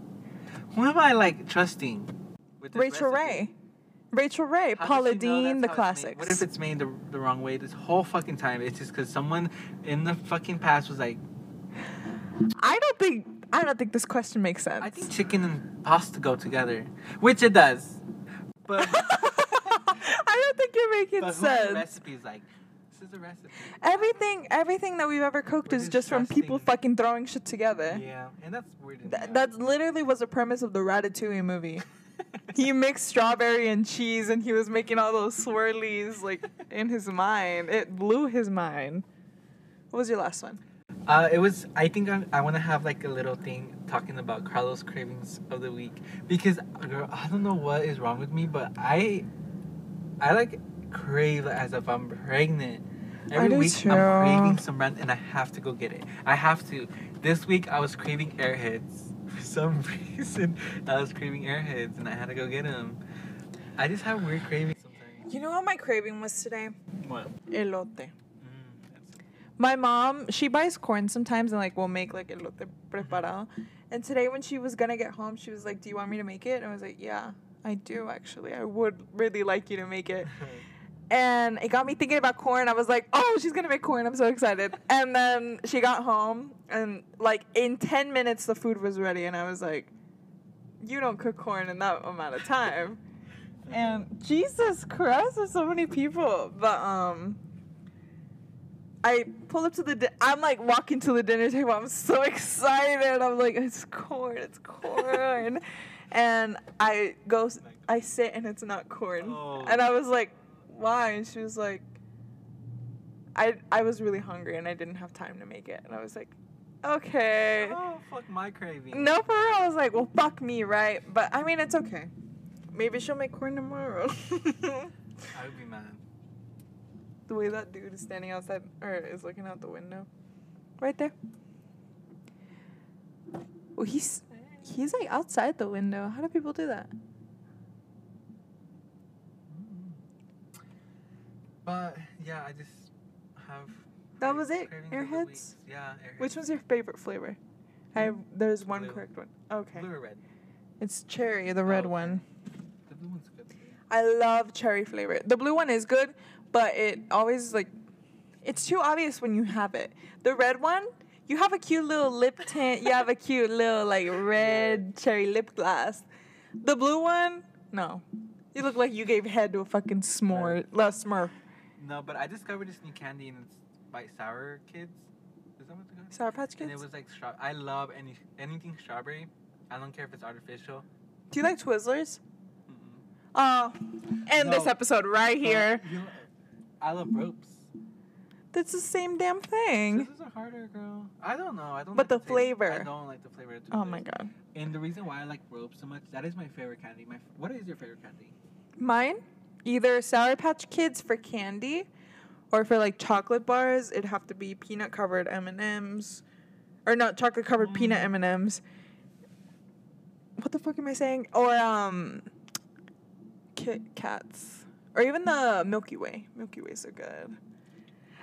[0.75, 2.35] who am I like trusting?
[2.59, 3.49] With Rachael recipe?
[3.49, 3.49] Ray.
[4.11, 5.75] Rachael Ray, How Paula Deen, the how it's made?
[5.75, 6.19] classics.
[6.19, 8.61] What if it's made the, the wrong way this whole fucking time?
[8.61, 9.49] It's just because someone
[9.85, 11.17] in the fucking past was like,
[12.61, 14.83] I don't think I don't think this question makes sense.
[14.83, 16.85] I think chicken and pasta go together,
[17.19, 17.99] which it does.
[18.67, 21.73] But, I don't think you're making but who made the sense.
[21.73, 22.41] recipe is like,
[22.99, 23.49] this is a recipe.
[23.81, 27.45] Everything everything that we've ever cooked We're is just just from people fucking throwing shit
[27.45, 27.99] together.
[28.01, 29.09] Yeah, and that's weird.
[29.11, 31.81] Th- that literally was the premise of the Ratatouille movie.
[32.55, 37.07] he mixed strawberry and cheese and he was making all those swirlies like in his
[37.07, 37.69] mind.
[37.69, 39.03] It blew his mind.
[39.89, 40.59] What was your last one?
[41.07, 41.65] Uh, it was.
[41.75, 45.39] I think I, I want to have like a little thing talking about Carlos cravings
[45.49, 45.97] of the week
[46.27, 49.25] because girl, I don't know what is wrong with me, but I,
[50.19, 50.59] I like
[50.91, 52.85] crave as if I'm pregnant.
[53.31, 53.91] Every do week too.
[53.91, 56.03] I'm craving some rent and I have to go get it.
[56.25, 56.87] I have to.
[57.21, 59.81] This week I was craving Airheads for some
[60.17, 60.57] reason.
[60.87, 62.97] I was craving Airheads and I had to go get them.
[63.77, 65.33] I just have weird cravings sometimes.
[65.33, 66.69] You know what my craving was today?
[67.07, 67.27] What?
[67.49, 67.95] Elote.
[67.95, 68.09] Mm,
[69.57, 73.47] My mom, she buys corn sometimes and like we'll make like elote preparado.
[73.91, 76.17] And today when she was gonna get home, she was like, "Do you want me
[76.17, 77.31] to make it?" And I was like, "Yeah,
[77.65, 78.53] I do actually.
[78.53, 80.27] I would really like you to make it."
[81.11, 82.69] And it got me thinking about corn.
[82.69, 84.07] I was like, "Oh, she's gonna make corn!
[84.07, 88.81] I'm so excited!" And then she got home, and like in ten minutes, the food
[88.81, 89.87] was ready, and I was like,
[90.81, 92.97] "You don't cook corn in that amount of time."
[93.73, 96.51] And Jesus Christ, there's so many people.
[96.59, 97.37] But um,
[99.01, 99.95] I pull up to the.
[99.95, 101.71] Di- I'm like walking to the dinner table.
[101.71, 103.21] I'm so excited.
[103.21, 104.37] I'm like, it's corn.
[104.37, 105.59] It's corn.
[106.11, 107.49] and I go.
[107.87, 109.31] I sit and it's not corn.
[109.31, 109.63] Oh.
[109.69, 110.31] And I was like,
[110.81, 111.11] why?
[111.11, 111.81] And she was like,
[113.35, 115.81] I I was really hungry and I didn't have time to make it.
[115.85, 116.29] And I was like,
[116.83, 117.69] okay.
[117.71, 119.03] Oh fuck my craving.
[119.03, 119.55] No, for real.
[119.55, 121.01] I was like, well, fuck me, right?
[121.13, 122.05] But I mean, it's okay.
[122.73, 124.07] Maybe she'll make corn tomorrow.
[124.31, 125.85] I would be mad.
[127.27, 130.05] the way that dude is standing outside or is looking out the window,
[130.79, 131.13] right there.
[133.75, 134.23] Well, he's
[134.63, 136.09] he's like outside the window.
[136.09, 136.87] How do people do that?
[141.65, 142.71] But yeah, I just
[143.47, 143.69] have.
[144.19, 144.69] That was it?
[144.69, 145.55] cravings of the Airheads?
[145.67, 146.19] Yeah, airheads.
[146.19, 147.35] Which one's your favorite flavor?
[147.95, 148.91] I have, there's one Blue.
[148.91, 149.27] correct one.
[149.51, 150.17] Okay, Blue or red?
[150.79, 151.87] it's cherry, the red Oh, okay.
[151.89, 152.21] one.
[152.89, 153.45] The blue one's good.
[153.89, 155.19] I love cherry flavor.
[155.25, 156.13] The blue one is good,
[156.51, 157.67] but it always like
[158.43, 159.91] it's too obvious when you have it.
[160.23, 160.85] The red one,
[161.27, 162.83] you have a cute little lip tint.
[162.83, 166.03] You have a cute little like red cherry lip gloss.
[166.63, 168.01] The blue one, no.
[168.55, 171.29] You look like you gave head to a fucking s'more, uh, smurf.
[171.87, 173.55] No, but I discovered this new candy and it's
[173.91, 174.91] by Sour Kids.
[175.59, 176.13] Is that what it's called?
[176.13, 176.61] Sour Patch Kids.
[176.61, 177.33] And it was like straw.
[177.41, 179.27] I love any anything strawberry.
[179.69, 180.83] I don't care if it's artificial.
[181.31, 182.19] Do you like Twizzlers?
[183.33, 183.71] Oh,
[184.29, 185.81] and this episode right here.
[186.81, 187.47] I love ropes.
[188.51, 189.99] That's the same damn thing.
[189.99, 191.05] This is a harder girl.
[191.23, 191.71] I don't know.
[191.71, 191.95] I don't.
[191.95, 192.71] But like the taste- flavor.
[192.81, 193.55] I don't like the flavor.
[193.55, 194.29] Of Oh my god.
[194.55, 197.05] And the reason why I like ropes so much, that is my favorite candy.
[197.07, 198.29] My what is your favorite candy?
[198.77, 199.17] Mine,
[199.65, 201.83] either Sour Patch Kids for candy,
[202.51, 206.23] or for like chocolate bars, it'd have to be peanut covered M and M's,
[206.85, 208.05] or not chocolate covered peanut Mm.
[208.05, 208.61] M and M's.
[210.37, 211.27] What the fuck am I saying?
[211.33, 212.21] Or um,
[213.55, 214.63] Kit Kats,
[214.95, 216.25] or even the Milky Way.
[216.35, 217.37] Milky Ways are good.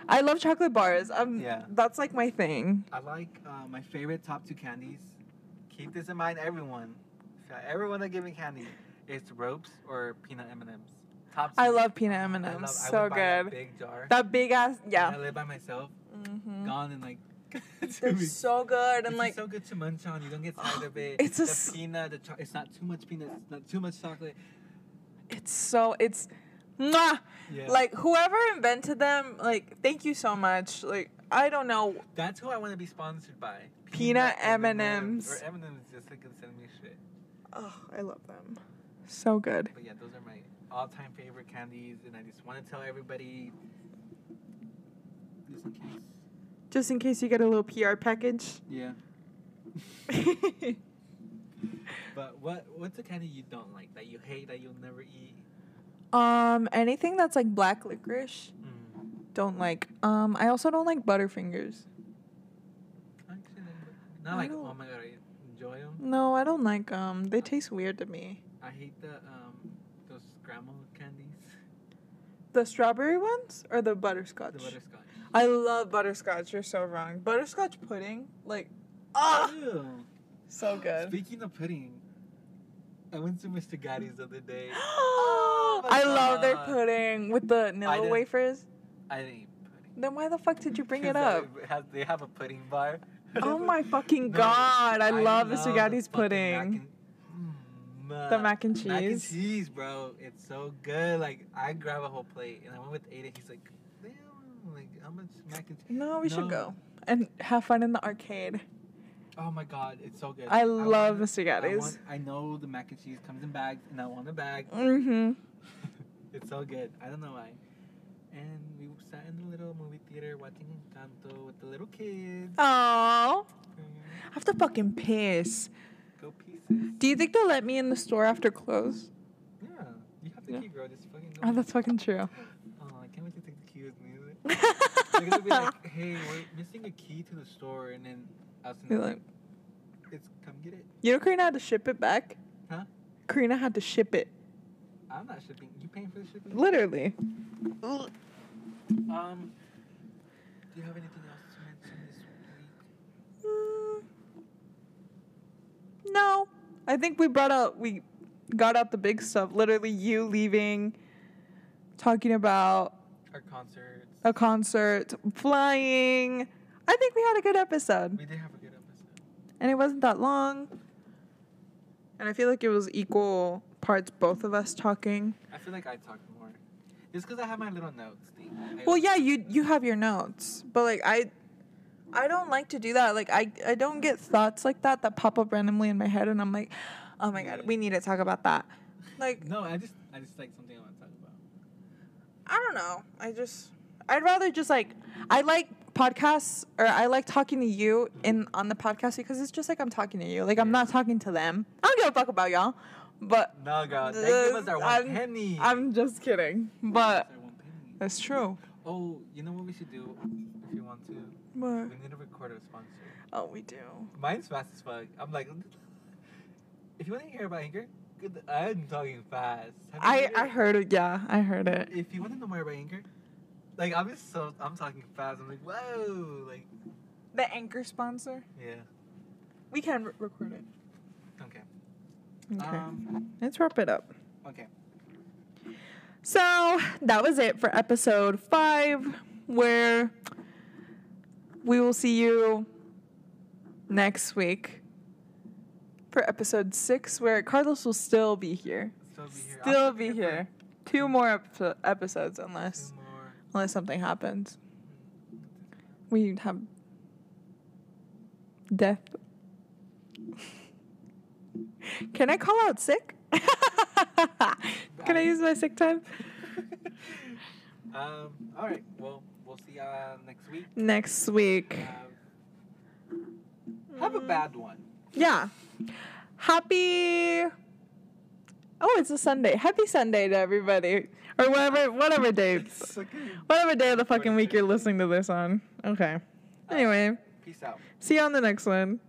[0.09, 1.11] I love chocolate bars.
[1.11, 1.65] Um, Yeah.
[1.71, 2.85] that's like my thing.
[2.93, 5.01] I like uh, my favorite top two candies.
[5.71, 6.95] Keep this in mind, everyone.
[6.95, 6.95] Everyone
[7.51, 8.67] that ever want to give me candy,
[9.07, 10.91] it's ropes or peanut M and M's.
[11.39, 11.53] Top.
[11.57, 12.75] I love peanut M and M's.
[12.89, 13.51] So would buy that good.
[13.51, 14.07] big jar.
[14.11, 15.11] That big ass, When yeah.
[15.11, 15.91] I live by myself.
[16.13, 17.19] hmm Gone in like.
[17.53, 17.61] two
[18.01, 20.23] They're so good and It's like so good to munch on.
[20.23, 21.17] You don't get tired of it.
[21.25, 22.11] It's a the s- peanut.
[22.11, 23.31] The cho- it's not too much peanut.
[23.41, 24.35] It's not too much chocolate.
[25.31, 26.29] it's so it's
[26.79, 27.19] mwah!
[27.53, 27.69] Yeah.
[27.69, 32.49] like whoever invented them like thank you so much like i don't know That's who
[32.51, 33.57] I want to be sponsored by.
[33.91, 34.81] Peanut M&Ms.
[34.81, 35.43] M&Ms.
[35.43, 36.97] Or M&Ms just like can send me shit.
[37.55, 38.57] oh i love them
[39.07, 40.39] so good But yeah, those are my
[40.71, 43.53] all-time favorite candies, and I just want to tell everybody.
[45.53, 45.83] Just in case.
[46.71, 48.91] just in case you get a little pr package Yeah.
[52.15, 55.35] But what what's a candy you don't like that you hate that you'll never eat?
[56.13, 59.35] um anything that's like black licorice Mm.
[59.35, 61.83] don't like um i also don't like butterfingers
[63.31, 63.63] Actually,
[64.25, 65.13] not I like oh my god, I
[65.53, 65.95] enjoy them.
[66.01, 69.55] no i don't like um they taste weird to me I hate the um
[70.09, 71.45] those grandma candies,
[72.53, 75.01] the strawberry ones or the butterscotch the butterscotch.
[75.35, 78.69] i love butterscotch you're so wrong butterscotch pudding like
[79.15, 79.85] ah Ew.
[80.49, 82.01] so good Speaking of pudding,
[83.13, 83.81] I went to Mr.
[83.81, 84.69] Gatti's the other day.
[84.75, 88.65] I my love their pudding with the I Nilla wafers.
[89.11, 89.93] I didn't eat pudding.
[89.97, 91.47] Then why the fuck did you bring it up?
[91.59, 93.01] They have, they have a pudding bar.
[93.43, 95.01] Oh my fucking god!
[95.01, 95.65] I, love Mr.
[95.65, 96.89] the Gatti's fucking mac pudding.
[98.09, 98.87] The mac and cheese.
[98.87, 99.69] Mac and cheese.
[99.69, 100.13] bro.
[100.21, 101.21] It's so good.
[101.21, 103.37] Like I grab a whole plate and I went with Aiden.
[103.37, 103.71] He's like,
[104.03, 104.13] damn,
[104.75, 105.87] like how much mac and cheese?
[105.91, 106.75] No, we should go
[107.07, 108.61] and have fun in the arcade.
[109.41, 110.47] Oh my god, it's so good.
[110.49, 111.49] I love want- Mr.
[111.65, 114.33] I, want, I know the mac and cheese comes in bags, and I want a
[114.33, 114.69] bag.
[114.73, 115.33] Mm-hmm.
[116.35, 116.91] it's so good.
[117.01, 117.51] I don't know why.
[118.33, 122.53] And we sat in the little movie theater watching Encanto with the little kids.
[122.59, 123.47] Oh,
[123.79, 123.85] Mm,
[124.31, 125.71] I have to fucking piss.
[126.69, 126.93] Go pieces.
[126.99, 129.09] Do you think they'll let me in the store after close?
[129.63, 129.69] Yeah,
[130.23, 130.61] you have the Yeah.
[130.61, 130.89] key, bro.
[130.89, 131.41] Just fucking go.
[131.49, 132.29] Oh, that's fucking true.
[132.83, 134.15] Oh, I can't wait to take the key with me.
[135.13, 138.27] They're gonna be like, "Hey, we're missing a key to the store," and then
[138.65, 139.21] us and You're like-
[140.05, 142.37] like, "It's come get it." you know, Karina had to ship it back.
[142.71, 142.85] Huh?
[143.29, 144.29] Karina had to ship it.
[145.11, 145.69] I'm not shipping.
[145.83, 146.55] You paying for the shipping?
[146.57, 147.15] Literally.
[147.83, 148.11] Um,
[148.95, 149.01] do
[150.77, 151.99] you have anything else to mention
[153.37, 153.51] this week?
[156.07, 156.49] Mm, no,
[156.89, 158.03] I think we brought out we
[158.57, 159.51] got out the big stuff.
[159.53, 160.95] Literally, you leaving,
[161.99, 162.95] talking about
[163.35, 164.07] Our concerts.
[164.25, 166.49] a concert, flying.
[166.89, 169.23] I think we had a good episode, We did have a good episode.
[169.61, 170.67] and it wasn't that long.
[172.19, 175.35] And I feel like it was equal parts, both of us talking.
[175.53, 176.49] I feel like I talked more.
[177.13, 178.51] just because I have my little notes thing.
[178.87, 181.31] Well, yeah, you you have your notes, but like I,
[182.13, 183.15] I don't like to do that.
[183.15, 186.29] Like I I don't get thoughts like that that pop up randomly in my head,
[186.29, 186.71] and I'm like,
[187.21, 188.65] oh my god, we need to talk about that.
[189.19, 191.33] Like No, I just, I just like something I want to talk about.
[192.47, 193.03] I don't know.
[193.21, 193.69] I just
[194.09, 194.91] I'd rather just like
[195.31, 199.51] I like podcasts or I like talking to you in on the podcast because it's
[199.51, 200.45] just like I'm talking to you.
[200.45, 201.67] Like I'm not talking to them.
[201.83, 202.75] I don't give a fuck about y'all.
[203.21, 205.59] But No, girl, they give us our one I'm- penny.
[205.61, 206.71] I'm just kidding.
[206.83, 207.95] But us our one penny.
[207.99, 208.57] that's true.
[208.87, 210.17] Oh, you know what we should do
[210.69, 211.15] if you want to?
[211.55, 211.61] We
[212.03, 212.89] need to record a sponsor.
[213.33, 213.77] oh, we do.
[214.21, 215.05] Mine's fast as fuck.
[215.19, 215.49] I'm like,
[216.99, 217.87] if you want to hear about Anchor,
[218.21, 218.43] good.
[218.49, 219.71] I'm talking fast.
[220.01, 220.51] I heard I it?
[220.51, 220.93] heard it.
[220.93, 221.89] Yeah, I heard it.
[221.93, 223.03] If you want to know more about Anchor,
[223.77, 225.41] like I'm just so I'm talking fast.
[225.41, 226.67] I'm like, whoa, like
[227.35, 228.45] The anchor sponsor.
[228.61, 228.75] yeah.
[229.71, 230.63] We can re- record it.
[231.43, 231.61] Okay.
[232.55, 232.77] Okay.
[232.77, 233.31] Um.
[233.41, 234.15] Let's wrap it up.
[234.47, 234.67] Okay.
[236.23, 239.15] So that was it for episode five,
[239.47, 240.11] where
[241.69, 242.65] we will see you
[243.91, 244.81] next week
[246.11, 248.91] for episode six, where Carlos will still be here.
[249.13, 249.61] Still be here.
[249.61, 250.49] Still be here.
[250.87, 253.35] Two more epi- episodes, unless more.
[253.53, 254.57] unless something happens.
[256.09, 256.59] We have
[258.75, 259.03] death.
[262.15, 263.15] Can I call out sick?
[265.05, 266.01] Can I use my sick time?
[267.95, 268.31] um.
[268.57, 268.83] All right.
[268.99, 269.23] Well,
[269.59, 270.65] we'll see you uh, next week.
[270.77, 271.73] Next week.
[273.11, 274.77] Have, have a bad one.
[275.15, 275.49] Yeah.
[276.37, 277.43] Happy.
[278.81, 279.57] Oh, it's a Sunday.
[279.57, 282.59] Happy Sunday to everybody, or whatever, whatever day,
[283.47, 285.61] whatever day of the fucking week you're listening to this on.
[285.85, 286.19] Okay.
[286.71, 287.81] Anyway, Peace out.
[287.99, 289.01] see you on the next one.